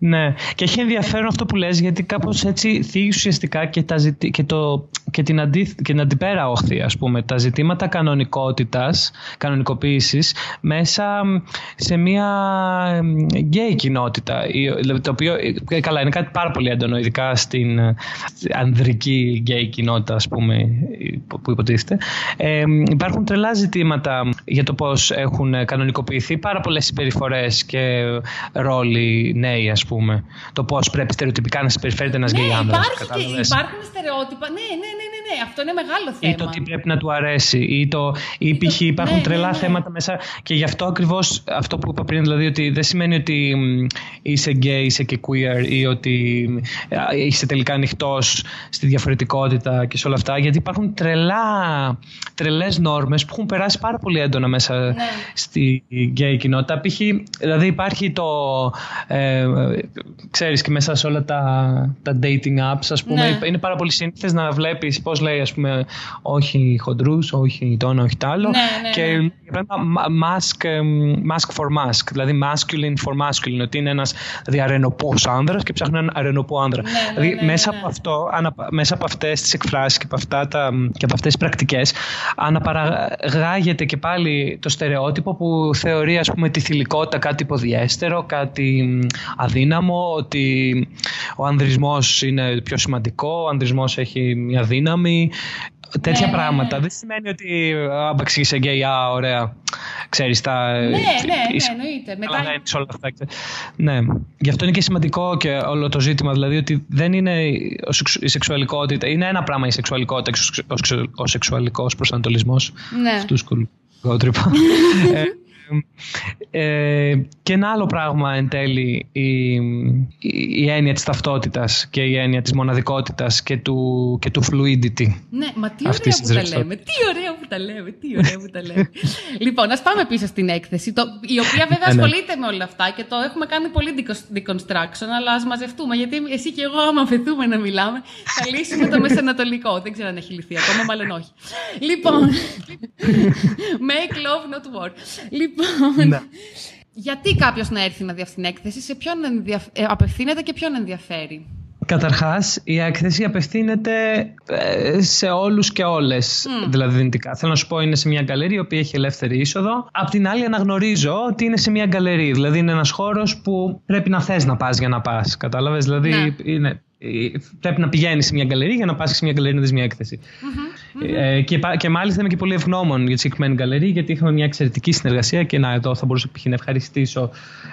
[0.03, 4.31] Ναι, και έχει ενδιαφέρον αυτό που λες γιατί κάπως έτσι θίγει ουσιαστικά και, τα ζητη...
[4.31, 10.35] και το, και την, αντι, και την αντιπέρα όχθη, ας πούμε, τα ζητήματα κανονικότητας, κανονικοποίησης
[10.61, 11.23] μέσα
[11.77, 12.27] σε μια
[13.37, 14.43] γκέι κοινότητα,
[15.03, 15.35] το οποίο
[15.69, 17.81] ε, καλά είναι κάτι πάρα πολύ έντονο, ειδικά στην
[18.53, 20.69] ανδρική γκέι κοινότητα, ας πούμε,
[21.27, 21.99] που υποτίθεται.
[22.37, 28.03] Ε, υπάρχουν τρελά ζητήματα για το πώς έχουν κανονικοποιηθεί πάρα πολλές συμπεριφορές και
[28.53, 29.89] ρόλοι νέοι, ας πούμε.
[30.53, 32.87] Το πώς πρέπει στερεοτυπικά να συμπεριφέρεται ένας ναι, γκέι άνδρας.
[33.47, 36.33] Υπάρχουν στερεότυπα, ναι, ναι, ναι, ναι, ναι, αυτό είναι μεγάλο θέμα.
[36.33, 38.81] Ή το τι πρέπει να του αρέσει, ή, το, ή π.χ.
[38.81, 39.59] υπάρχουν ναι, τρελά ναι, ναι.
[39.59, 43.57] θέματα μέσα και γι' αυτό ακριβώς αυτό που είπα πριν, δηλαδή ότι δεν σημαίνει ότι
[44.23, 46.47] είσαι γκέι, είσαι και queer ή ότι
[47.17, 51.99] είσαι τελικά ανοιχτός στη διαφορετικότητα και σε όλα αυτά, γιατί υπάρχουν τρελά,
[52.35, 54.95] τρελές νόρμες που έχουν περάσει πάρα πολύ έντονα μέσα ναι.
[55.35, 56.81] στη γκέι κοινότητα.
[56.81, 56.99] Π.χ.
[57.39, 58.25] δηλαδή υπάρχει το,
[59.07, 59.47] ε,
[60.31, 63.47] ξέρεις και μέσα σε όλα τα, τα dating apps, ας πούμε, ναι.
[63.47, 65.87] είναι πάρα πολύ σύνηθες να βλέπεις πώς λέει, ας πούμε,
[66.23, 68.49] όχι χοντρούς, όχι το ένα, όχι το άλλο.
[68.49, 69.61] Ναι, ναι, και ναι.
[70.23, 70.67] mask,
[71.33, 75.99] mask for mask, δηλαδή masculine for masculine, ότι είναι ένας δηλαδή αρενοπός άνδρας και ψάχνει
[75.99, 76.83] έναν αρενοπό άνδρα.
[76.83, 78.29] Ναι, δηλαδή ναι, μέσα από αυτό,
[78.71, 81.93] μέσα από αυτές τις εκφράσεις και από, αυτά τα, και από αυτές τις πρακτικές
[82.37, 88.99] αναπαραγάγεται και πάλι το στερεότυπο που θεωρεί ας πούμε τη θηλυκότητα κάτι υποδιέστερο, κάτι
[89.37, 90.89] αδύναμο, ότι
[91.37, 95.10] ο ανδρισμός είναι πιο σημαντικό, ο ανδρισμός έχει μια δύναμη,
[96.01, 96.77] τέτοια ναι, πράγματα.
[96.77, 96.81] Ναι.
[96.81, 99.55] Δεν σημαίνει ότι άμπαξ είσαι γκέι, α, ωραία.
[100.09, 100.73] Ξέρεις, τα...
[100.73, 102.17] Ναι, ναι, ναι, εννοείται.
[102.19, 102.43] Μετά...
[102.75, 103.27] όλα αυτά.
[103.77, 103.99] Ναι.
[104.39, 107.81] Γι' αυτό είναι και σημαντικό και όλο το ζήτημα, δηλαδή ότι δεν είναι η
[108.25, 109.07] σεξουαλικότητα.
[109.07, 110.39] Είναι ένα πράγμα η σεξουαλικότητα,
[111.15, 112.73] ο σεξουαλικός προσανατολισμός.
[113.03, 113.11] Ναι.
[113.11, 113.45] Αυτούς
[116.51, 119.55] ε, και ένα άλλο πράγμα εν τέλει η,
[120.19, 125.07] η, έννοια της ταυτότητας και η έννοια της μοναδικότητας και του, και του fluidity.
[125.31, 128.51] Ναι, μα τι ωραία που τα λέμε, τι ωραία που τα λέμε, τι ωραία που
[128.53, 128.91] τα λέμε.
[129.47, 132.03] λοιπόν, ας πάμε πίσω στην έκθεση, το, η οποία βέβαια ναι, ναι.
[132.03, 133.91] ασχολείται με όλα αυτά και το έχουμε κάνει πολύ
[134.35, 139.01] deconstruction, αλλά ας μαζευτούμε, γιατί εσύ και εγώ άμα αφαιθούμε να μιλάμε, θα λύσουμε το
[139.01, 139.81] μεσανατολικό.
[139.81, 141.31] Δεν ξέρω αν έχει λυθεί ακόμα, μάλλον όχι.
[141.81, 142.21] Λοιπόν,
[143.91, 144.91] make love not war.
[145.31, 146.21] Λοιπόν, Λοιπόν, ναι.
[146.93, 149.17] γιατί κάποιος να έρθει να δει αυτή την έκθεση, σε ποιον
[149.73, 151.47] ε, απευθύνεται και ποιον ενδιαφέρει;
[151.87, 153.93] Καταρχάς, η έκθεση απευθύνεται
[154.47, 157.35] ε, σε όλους και όλες, δηλαδή δυνητικά.
[157.35, 159.89] Θέλω να σου πω, είναι σε μια γκαλερί η οποία έχει ελεύθερη είσοδο.
[159.93, 164.11] Απ' την άλλη αναγνωρίζω ότι είναι σε μια γκαλερί, δηλαδή είναι ένας χώρος που πρέπει
[164.11, 166.35] να θες να πας για να πας, κατάλαβες, δηλαδή ναι.
[166.53, 166.83] είναι
[167.61, 169.85] πρέπει να πηγαίνεις σε μια γκαλερί για να πας σε μια γκαλερί να δεις μια
[169.85, 170.19] εκθεση
[171.17, 174.45] Ε, και, και μάλιστα είμαι και πολύ ευγνώμων για τη συγκεκριμένη γκαλερί, γιατί είχαμε μια
[174.45, 175.43] εξαιρετική συνεργασία.
[175.43, 177.31] Και να, εδώ θα μπορούσα να ευχαριστήσω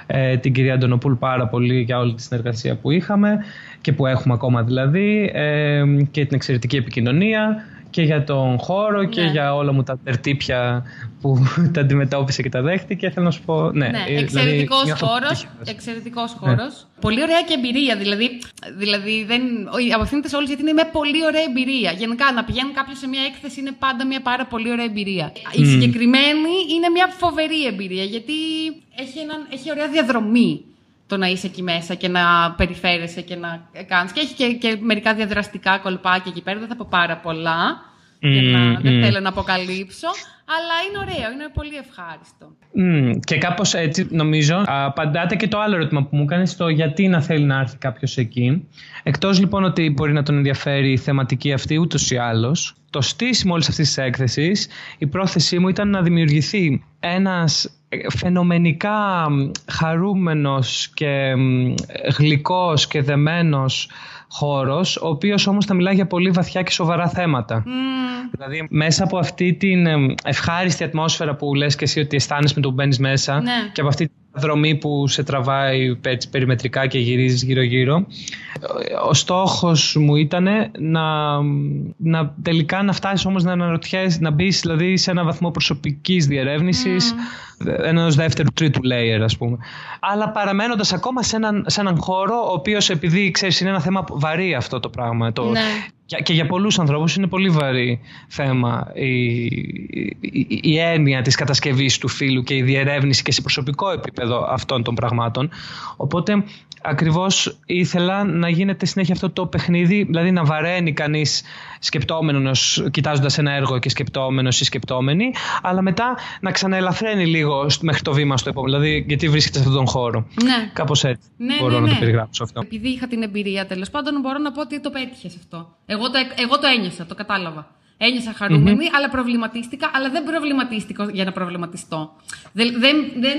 [0.07, 3.37] ε, την κυρία Αντωνοπούλ πάρα πολύ για όλη τη συνεργασία που είχαμε
[3.81, 9.21] και που έχουμε ακόμα δηλαδή, ε, και την εξαιρετική επικοινωνία και για τον χώρο και
[9.21, 9.32] ναι.
[9.32, 10.84] για όλα μου τα τερτύπια
[11.21, 11.38] που
[11.73, 13.10] τα αντιμετώπισε και τα δέχτηκε.
[13.10, 13.71] Θέλω να σου πω.
[13.71, 15.47] Ναι, ναι δηλαδή, εξαιρετικός δηλαδή, χώρος.
[15.65, 16.58] Εξαιρετικός χώρος.
[16.58, 17.02] Ναι.
[17.02, 17.95] Πολύ ωραία και εμπειρία.
[17.95, 18.39] Δηλαδή,
[18.78, 19.41] δηλαδή δεν,
[19.95, 21.91] απευθύνεται σε όλους γιατί είναι μια πολύ ωραία εμπειρία.
[21.91, 25.32] Γενικά, να πηγαίνει κάποιος σε μια έκθεση είναι πάντα μια πάρα πολύ ωραία εμπειρία.
[25.52, 28.34] Η συγκεκριμένη είναι μια φοβερή εμπειρία γιατί
[28.95, 30.65] έχει, έναν, έχει ωραία διαδρομή
[31.08, 34.12] το να είσαι εκεί μέσα και να περιφέρεσαι και να κάνεις.
[34.12, 37.82] Και έχει και, και μερικά διαδραστικά κολπάκια εκεί πέρα, δεν θα πω πάρα πολλά,
[38.22, 40.08] mm, να, δεν θέλω να αποκαλύψω,
[40.46, 42.56] αλλά είναι ωραίο, είναι πολύ ευχάριστο.
[42.80, 47.08] Mm, και κάπως έτσι νομίζω απαντάτε και το άλλο ερώτημα που μου κάνεις το γιατί
[47.08, 48.67] να θέλει να έρθει κάποιος εκεί.
[49.04, 53.54] Εκτός λοιπόν ότι μπορεί να τον ενδιαφέρει η θεματική αυτή ούτως ή άλλως, το στήσιμο
[53.54, 54.67] όλης αυτής της έκθεσης,
[54.98, 57.76] η πρόθεσή μου ήταν να δημιουργηθεί ένας
[58.17, 59.28] φαινομενικά
[59.71, 61.34] χαρούμενος και
[62.17, 63.89] γλυκός και δεμένος
[64.30, 67.63] χώρος, ο οποίος όμως θα μιλάει για πολύ βαθιά και σοβαρά θέματα.
[68.32, 69.88] Δηλαδή μέσα από αυτή την
[70.23, 73.52] ευχάριστη ατμόσφαιρα που λες και εσύ ότι αισθάνεσαι με το που μπαίνεις μέσα ναι.
[73.73, 78.06] και από αυτή δρομή που σε τραβάει έτσι, περιμετρικά και γυρίζεις γύρω-γύρω.
[79.10, 80.47] Ο στόχος μου ήταν
[80.80, 81.38] να,
[81.97, 87.13] να τελικά να φτάσεις όμως να αναρωτιέσαι, να μπεις δηλαδή σε ένα βαθμό προσωπικής διερεύνησης,
[87.13, 87.65] mm.
[87.84, 89.58] ενός δεύτερου τρίτου layer ας πούμε.
[90.00, 94.04] Αλλά παραμένοντας ακόμα σε έναν, σε έναν χώρο ο οποίος επειδή ξέρεις είναι ένα θέμα
[94.10, 95.32] βαρύ αυτό το πράγμα.
[95.32, 95.60] Το, ναι.
[96.24, 99.43] Και για πολλούς ανθρώπους είναι πολύ βαρύ θέμα η,
[100.20, 104.84] η, η έννοια της κατασκευής του φίλου και η διερεύνηση και σε προσωπικό επίπεδο αυτών
[104.84, 105.50] των πραγμάτων.
[105.98, 106.43] Οπότε
[106.81, 111.43] ακριβώς ήθελα να γίνεται συνέχεια αυτό το παιχνίδι, δηλαδή να βαραίνει κανείς
[111.79, 118.13] σκεπτόμενος, κοιτάζοντας ένα έργο και σκεπτόμενος ή σκεπτόμενη, αλλά μετά να ξαναελαφραίνει λίγο μέχρι το
[118.13, 118.77] βήμα στο επόμενο.
[118.77, 120.27] Δηλαδή, γιατί βρίσκεται σε αυτόν τον χώρο.
[120.43, 120.69] Ναι.
[120.73, 121.29] Κάπως έτσι.
[121.37, 121.99] Ναι, μπορώ ναι, να το ναι.
[121.99, 122.59] περιγράψω αυτό.
[122.59, 125.75] Επειδή είχα την εμπειρία τέλος πάντων, μπορώ να πω ότι το πέτυχες αυτό.
[125.85, 127.75] Εγώ το, εγώ το ένιωσα, το κατάλαβα.
[127.97, 132.15] Ένιωσα χαρούμενη, αλλά προβληματίστηκα, αλλά δεν προβληματίστηκα για να προβληματιστώ.
[132.53, 133.38] Δεν, δεν, δεν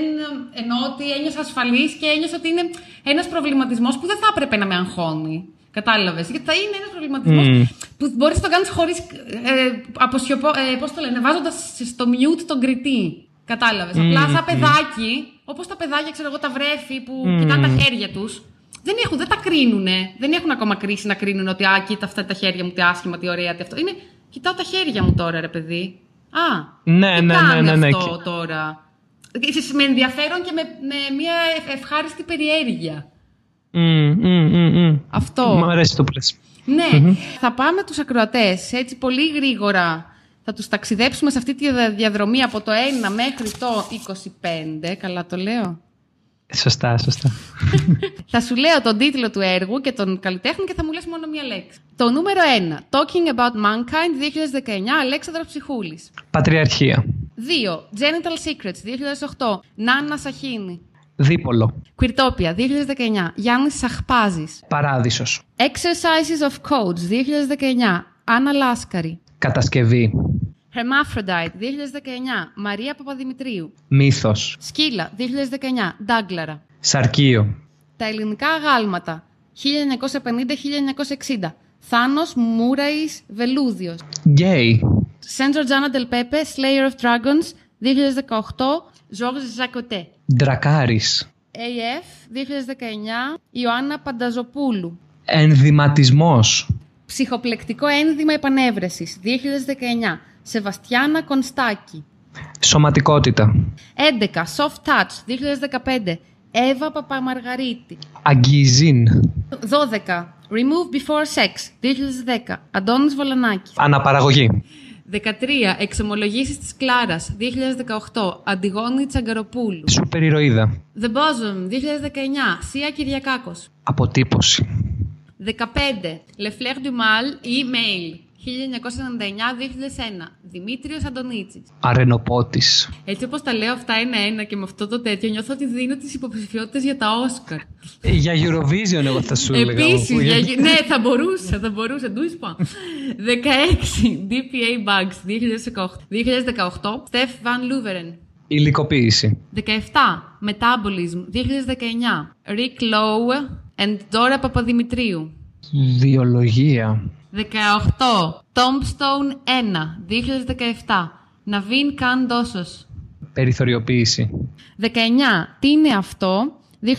[0.61, 2.63] εννοώ ότι ένιωσα ασφαλής και ένιωσα ότι είναι
[3.03, 5.37] ένας προβληματισμός που δεν θα έπρεπε να με αγχώνει.
[5.71, 7.47] Κατάλαβες; Γιατί θα είναι ένας προβληματισμός
[7.97, 8.97] που μπορείς να το κάνεις χωρίς.
[9.51, 10.47] Ε, αποσιωπώ.
[10.47, 11.55] Ε, Πώς το λένε, βάζοντας
[11.91, 13.27] στο mute τον κριτή.
[13.45, 15.11] Κατάλαβες; Απλά σαν παιδάκι,
[15.45, 18.41] όπως τα παιδάκια, ξέρω εγώ, τα βρέφη που κοιτάνε τα χέρια τους,
[18.83, 19.97] δεν, έχουν, δεν τα κρίνουνε.
[20.19, 23.17] Δεν έχουν ακόμα κρίση να κρίνουν ότι Α, κοίτα αυτά τα χέρια μου, τι άσχημα,
[23.17, 23.75] τι ωραία, τι αυτό.
[23.77, 23.93] Είναι,
[24.29, 25.99] κοιτάω τα χέρια μου τώρα, ρε παιδί.
[26.29, 27.87] Α, Ναι, τι ναι, ναι, κάνει ναι, ναι.
[27.87, 28.83] αυτό τώρα;
[29.39, 33.07] Ίσως με ενδιαφέρον και με, με μια ευ- ευχάριστη περιέργεια.
[33.71, 34.99] Μμ, μμ, μμ, μμ.
[35.09, 35.47] Αυτό.
[35.57, 36.37] Μ' αρέσει το πλαίσιο.
[36.65, 40.05] Ναι, θα πάμε τους ακροατές έτσι πολύ γρήγορα.
[40.43, 44.95] Θα τους ταξιδέψουμε σε αυτή τη δια- διαδρομή από το 1 μέχρι το 25.
[44.95, 45.79] Καλά το λέω.
[46.55, 47.31] Σωστά, σωστά.
[48.31, 51.27] Θα σου λέω τον τίτλο του έργου και τον καλλιτέχνη και θα μου λες μόνο
[51.27, 51.79] μία λέξη.
[51.95, 52.39] Το νούμερο
[52.69, 52.73] 1.
[52.97, 54.13] Talking about Mankind
[54.65, 54.69] 2019,
[55.01, 56.09] Αλέξανδρος Ψυχούλης.
[56.29, 57.05] Πατριαρχία.
[57.35, 57.75] 2.
[57.99, 58.81] Genital Secrets
[59.47, 60.81] 2008, Νάννα Σαχίνη.
[61.15, 61.81] Δίπολο.
[62.01, 64.59] Queertopia 2019, Γιάννης Σαχπάζης.
[64.67, 65.41] Παράδεισος.
[65.57, 69.19] Exercises of Codes 2019, Άννα Λάσκαρη.
[69.37, 70.11] Κατασκευή.
[70.79, 73.73] Hermaphrodite 2019, Μαρία Παπαδημητρίου.
[73.87, 74.57] Μύθος.
[74.59, 75.23] Σκύλα 2019,
[76.05, 76.61] Ντάγκλαρα.
[76.79, 77.55] Σαρκείο.
[77.97, 79.23] Τα ελληνικά αγάλματα
[79.63, 83.99] 1950-1960, Θάνος Μούραης Βελούδιος.
[84.29, 84.81] Γκέι.
[85.37, 90.05] Saint Georgiana del Pepe, Slayer of Dragons 2018, Georges Zacoté.
[90.35, 91.29] Ντρακάρης.
[91.51, 94.99] AF 2019, Ιωάννα Πανταζοπούλου.
[95.25, 96.69] Ενδυματισμός.
[97.05, 100.19] Ψυχοπλεκτικό ένδυμα επανέβρεσης 2019,
[100.49, 102.03] Σεβαστιάνα Κονστάκη.
[102.59, 103.55] Σωματικότητα.
[103.95, 104.43] 11.
[104.55, 106.17] Soft Touch 2015.
[106.51, 107.97] Εύα Παπαμαργαρίτη.
[108.21, 109.07] Αγγιζίν.
[110.05, 110.25] 12.
[110.49, 112.61] Remove Before Sex 2010.
[112.71, 113.71] Αντώνης Βολανάκης.
[113.75, 114.63] Αναπαραγωγή.
[115.11, 115.75] 13.
[115.79, 118.41] Εξομολογήσεις της Κλάρας 2018.
[118.43, 119.89] Αντιγόνη Τσαγκαροπούλου.
[119.89, 120.81] Σούπερ ηρωίδα.
[121.01, 122.63] The Bosom 2019.
[122.69, 123.67] Σία Κυριακάκος.
[123.83, 124.67] Αποτύπωση.
[125.37, 126.21] 15.
[126.37, 130.27] Le Flair du Mal ή Mail 1999-2001.
[130.41, 131.61] Δημήτριος Αντωνίτσης.
[131.79, 132.89] Αρενοπότης.
[133.05, 136.13] Έτσι όπως τα λέω αυτά ένα-ένα και με αυτό το τέτοιο νιώθω ότι δίνω τις
[136.13, 137.59] υποψηφιότητες για τα Όσκαρ.
[138.01, 139.83] Για Eurovision εγώ θα σου έλεγα.
[139.83, 140.35] Επίσης, όπου- για...
[140.59, 142.09] ναι, θα μπορούσε, θα μπορούσε.
[142.09, 142.55] Του είπα.
[142.59, 142.61] 16.
[144.29, 145.17] DPA Bugs
[145.75, 145.85] 2018.
[146.09, 147.03] 2018.
[147.11, 148.13] Steph Van Louveren.
[148.47, 149.37] Υλικοποίηση.
[149.55, 149.59] 17.
[150.45, 152.35] Metabolism 2019.
[152.47, 153.49] Rick Lowe
[153.83, 155.31] and Dora Παπαδημητρίου.
[155.99, 157.01] Βιολογία.
[157.33, 157.41] 18.
[158.53, 161.11] Tombstone 1 2017.
[161.43, 162.87] Ναβίν Καν Ντόσος.
[163.33, 164.29] Περιθωριοποίηση.
[164.81, 164.87] 19.
[165.59, 166.89] Τι είναι αυτό; 2019.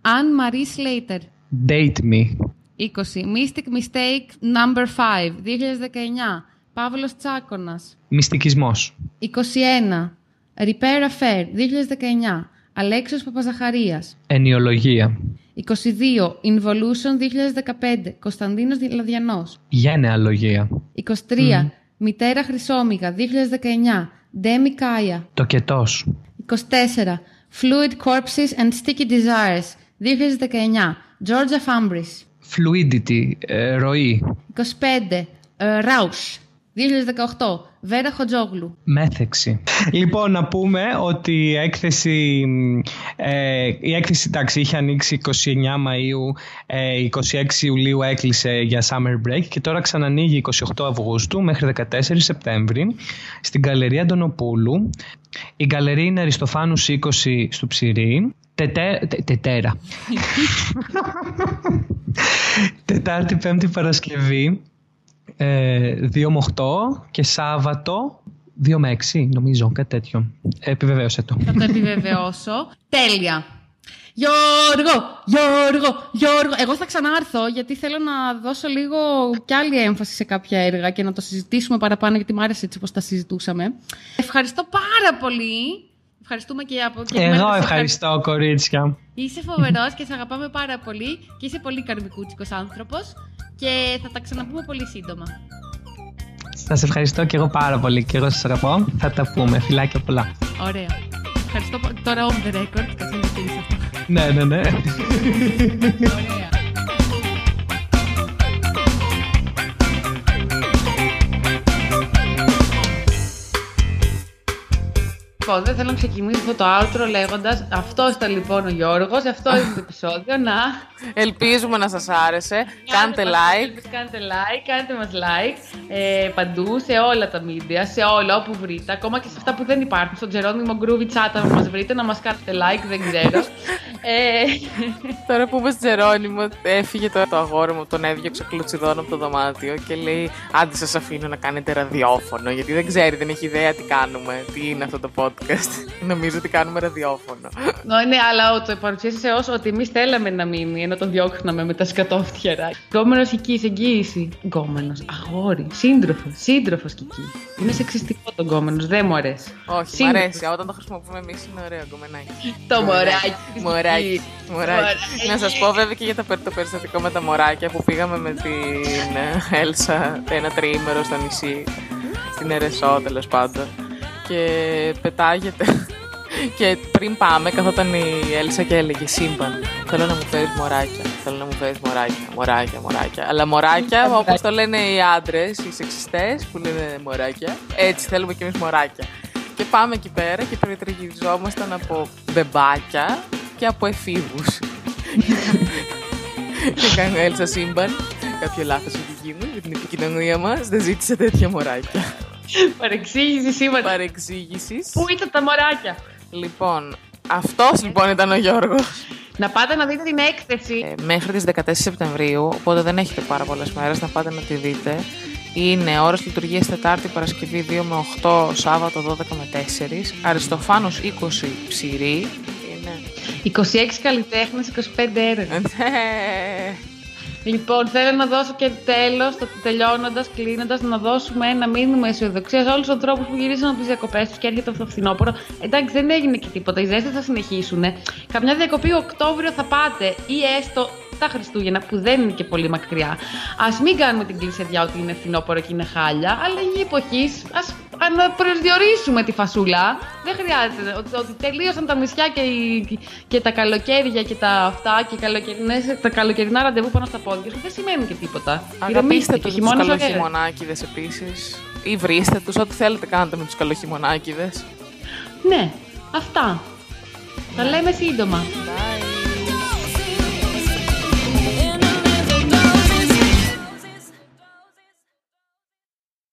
[0.00, 1.18] Αν Marie Slater.
[1.66, 2.36] Date me.
[2.76, 3.24] 20.
[3.24, 6.44] Mystic Mistake Number 5 2019.
[6.72, 7.96] Παύλος Τσάκωνας.
[8.08, 8.96] Μυστικισμός.
[9.18, 10.16] 21.
[10.54, 12.50] Repair Affair 2019.
[12.80, 14.16] Αλέξιος Παπαζαχαρίας.
[14.26, 15.18] Ενιολογία.
[15.54, 16.36] 22.
[16.42, 18.14] Involution 2015.
[18.20, 19.58] Κωνσταντίνος Λαδιανός.
[19.68, 20.68] Γένεαλογία.
[20.94, 21.70] 23.
[21.96, 24.08] Μητέρα Χρυσόμυγα 2019.
[24.40, 25.28] Ντέμι Κάια.
[25.34, 26.06] Τοκετός.
[26.46, 26.54] 24.
[27.60, 29.66] Fluid Corpses and Sticky Desires
[29.98, 30.96] 2019.
[31.24, 32.24] Georgia Fambris.
[32.50, 33.32] Fluidity.
[33.46, 34.22] ε, ροή.
[34.56, 35.26] 25.
[35.56, 36.38] ε, Rausch.
[36.74, 36.80] 2018.
[37.80, 38.76] Βέρα Χοτζόγλου.
[38.84, 39.60] Μέθεξη.
[39.92, 42.44] Λοιπόν, να πούμε ότι η έκθεση,
[43.16, 49.44] ε, η έκθεση εντάξει, είχε ανοίξει 29 Μαΐου, ε, 26 Ιουλίου έκλεισε για summer break
[49.48, 50.42] και τώρα ξανανοίγει
[50.76, 51.84] 28 Αυγούστου μέχρι 14
[52.16, 52.94] Σεπτέμβρη
[53.40, 54.90] στην Γκαλερία Αντωνοπούλου.
[55.56, 56.98] Η γκαλερία είναι Αριστοφάνους 20
[57.50, 58.34] στο Ψηρή.
[58.54, 59.74] Τετέ, τε- τετέρα.
[62.84, 64.60] Τετάρτη, Πέμπτη Παρασκευή.
[65.42, 66.64] Ε, 2 με 8
[67.10, 68.20] και Σάββατο
[68.66, 70.26] 2 με 6 νομίζω κάτι τέτοιο.
[70.60, 71.36] Ε, επιβεβαίωσε το.
[71.44, 72.52] Θα το επιβεβαιώσω.
[72.88, 73.44] Τέλεια.
[74.14, 76.52] Γιώργο, Γιώργο, Γιώργο.
[76.58, 78.96] Εγώ θα ξανάρθω γιατί θέλω να δώσω λίγο
[79.44, 82.78] κι άλλη έμφαση σε κάποια έργα και να το συζητήσουμε παραπάνω γιατί μου άρεσε έτσι
[82.78, 83.72] όπως τα συζητούσαμε.
[84.16, 85.84] Ευχαριστώ πάρα πολύ.
[86.22, 87.02] Ευχαριστούμε και από...
[87.02, 88.96] και Εγώ εμένα σε ευχαριστώ κορίτσια.
[89.14, 93.12] Είσαι φοβερός και σε αγαπάμε πάρα πολύ και είσαι πολύ καρμικούτσικος άνθρωπος
[93.60, 95.24] και θα τα ξαναπούμε πολύ σύντομα.
[96.66, 98.84] Σας ευχαριστώ και εγώ πάρα πολύ και εγώ σας αγαπώ.
[98.98, 99.58] Θα τα πούμε.
[99.60, 100.30] Φιλάκια πολλά.
[100.62, 100.86] Ωραία.
[101.46, 101.78] Ευχαριστώ.
[101.78, 102.88] πο- Τώρα off the record.
[102.96, 103.76] Κάτσε να το αυτό.
[104.06, 104.60] ναι, ναι, ναι.
[104.60, 106.48] Ωραία.
[115.50, 119.50] Λοιπόν, δεν θέλω να ξεκινήσω αυτό το outro λέγοντας Αυτό ήταν λοιπόν ο Γιώργος, αυτό
[119.50, 120.36] είναι το επεισόδιο.
[120.36, 120.54] Να.
[121.14, 122.66] Ελπίζουμε να σας άρεσε.
[122.90, 123.82] Κάντε μας like.
[123.90, 128.92] Κάντε like, κάντε μας like ε, παντού, σε όλα τα media, σε όλα όπου βρείτε,
[128.92, 130.16] ακόμα και σε αυτά που δεν υπάρχουν.
[130.16, 133.44] Στο Τζερόνιμο Groovy Chat, αν μας βρείτε, να μας κάνετε like, δεν ξέρω.
[134.00, 134.44] ε,
[135.26, 139.74] Τώρα που είμαι Τζερόνιμο, έφυγε το, το αγόρι μου, τον έδιωξε κλωτσιδόν από το δωμάτιο
[139.88, 142.50] και λέει: Άντε, σας αφήνω να κάνετε ραδιόφωνο.
[142.50, 145.39] Γιατί δεν ξέρει, δεν έχει ιδέα τι κάνουμε, τι είναι αυτό το podcast.
[146.06, 147.48] Νομίζω ότι κάνουμε ραδιόφωνο.
[147.84, 151.74] Νο, ναι, αλλά το παρουσίασε ως ότι εμείς θέλαμε να μείνει, ενώ τον διώχναμε με
[151.74, 152.70] τα σκατόφτιαρα.
[152.94, 154.28] Γκόμενος εκεί, εγγύηση.
[154.44, 157.22] Γκόμενος, αγόρι, σύντροφος, σύντροφος κι εκεί.
[157.62, 159.50] Είναι σεξιστικό το γκόμενος, δεν μου αρέσει.
[159.66, 160.20] Όχι, μου Σύντροφος.
[160.22, 160.44] αρέσει.
[160.44, 162.54] Όταν το χρησιμοποιούμε εμείς είναι ωραίο γκομενάκι.
[162.68, 163.34] Το μωράκι.
[163.54, 164.02] της Μωράκι.
[164.02, 164.50] Κικής.
[164.50, 164.76] μωράκι.
[164.76, 165.28] Μωράκι.
[165.28, 168.18] Να σας πω βέβαια και για το, περ- το περιστατικό με τα μωράκια που πήγαμε
[168.18, 169.16] με την
[169.52, 171.64] ε, Έλσα ένα τριήμερο στο νησί,
[172.34, 173.66] στην Ερεσό τέλος πάντων.
[174.30, 175.86] Και πετάγεται.
[176.58, 178.04] Και πριν πάμε, καθόταν η
[178.38, 179.52] Έλσα και έλεγε Σύμπαν.
[179.86, 181.04] Θέλω να μου φέρεις μωράκια.
[181.24, 182.28] Θέλω να μου φέρεις μωράκια.
[182.34, 183.26] Μωράκια, μωράκια.
[183.28, 187.56] Αλλά μωράκια, όπως το λένε οι άντρες, οι σεξιστές που λένε μωράκια.
[187.76, 189.04] Έτσι θέλουμε κι εμείς μωράκια.
[189.56, 193.22] Και πάμε εκεί πέρα και περιτριγυριζόμασταν από μπεμπάκια
[193.56, 194.58] και από εφήβους.
[196.74, 197.90] και κάνει ο Έλσα σύμπαν.
[198.40, 200.68] Κάποιο λάθος έχει γίνει για την επικοινωνία μας.
[200.68, 202.14] Δεν ζήτησε τέτοια μωράκια.
[202.78, 203.82] Παρεξήγησης σήμερα.
[203.82, 204.90] Παρεξήγησης.
[204.92, 205.96] Πού ήταν τα μωράκια;
[206.30, 206.96] Λοιπόν,
[207.28, 209.06] αυτός λοιπόν ήταν ο Γιώργος.
[209.36, 210.94] Να πάτε να δείτε την έκθεση.
[210.98, 214.54] Ε, μέχρι τις 14 Σεπτεμβρίου, οπότε δεν έχετε πάρα πολλές μέρες να πάτε να τη
[214.54, 215.04] δείτε.
[215.54, 220.14] Είναι ώρες λειτουργίας Τετάρτη, Παρασκευή 2 με 8, Σάββατο 12 με 4.
[220.22, 222.28] Αριστοφάνος 20 ψηρή.
[222.70, 223.00] Είναι...
[223.44, 225.60] 26 καλλιτέχνες, 25 έργα.
[227.44, 227.50] Ναι.
[227.50, 232.86] Λοιπόν, θέλω να δώσω και τέλος, τελειώνοντας, κλείνοντας, να δώσουμε ένα μήνυμα αισιοδοξίας σε όλους
[232.86, 235.34] τους ανθρώπους που γυρίσαν από τις διακοπές τους και έρχεται αυτό το φθινόπωρο.
[235.60, 236.80] Εντάξει, δεν έγινε και τίποτα.
[236.80, 237.84] Οι ζέστες θα συνεχίσουν.
[238.32, 240.88] Καμιά διακοπή Οκτώβριο θα πάτε ή έστω
[241.20, 243.10] τα Χριστούγεννα που δεν είναι και πολύ μακριά.
[243.66, 247.74] Α μην κάνουμε την κλεισεδιά ότι είναι φθινόπωρο και είναι χάλια, αλλά η εποχή ας
[247.98, 249.98] αναπροσδιορίσουμε τη φασούλα.
[250.24, 250.98] Δεν χρειάζεται.
[250.98, 252.98] Ότι, ότι τελείωσαν τα νησιά και, οι-
[253.28, 257.50] και τα καλοκαίρια και τα αυτά και οι καλοκαιρινές, τα καλοκαιρινά ραντεβού πάνω στα πόδια
[257.50, 258.52] σου δεν σημαίνει και τίποτα.
[258.78, 259.96] Αγαπήστε Ηρεμήστε τους και τους χειμώνας ωραία.
[259.96, 261.58] καλοχειμωνάκιδες επίσης.
[261.82, 264.64] Ή βρίστε τους, ό,τι θέλετε κάντε με τους καλοχειμωνάκιδες.
[265.48, 265.70] Ναι,
[266.16, 266.62] αυτά.
[267.56, 268.42] Τα λέμε σύντομα.
[268.44, 269.09] Bye.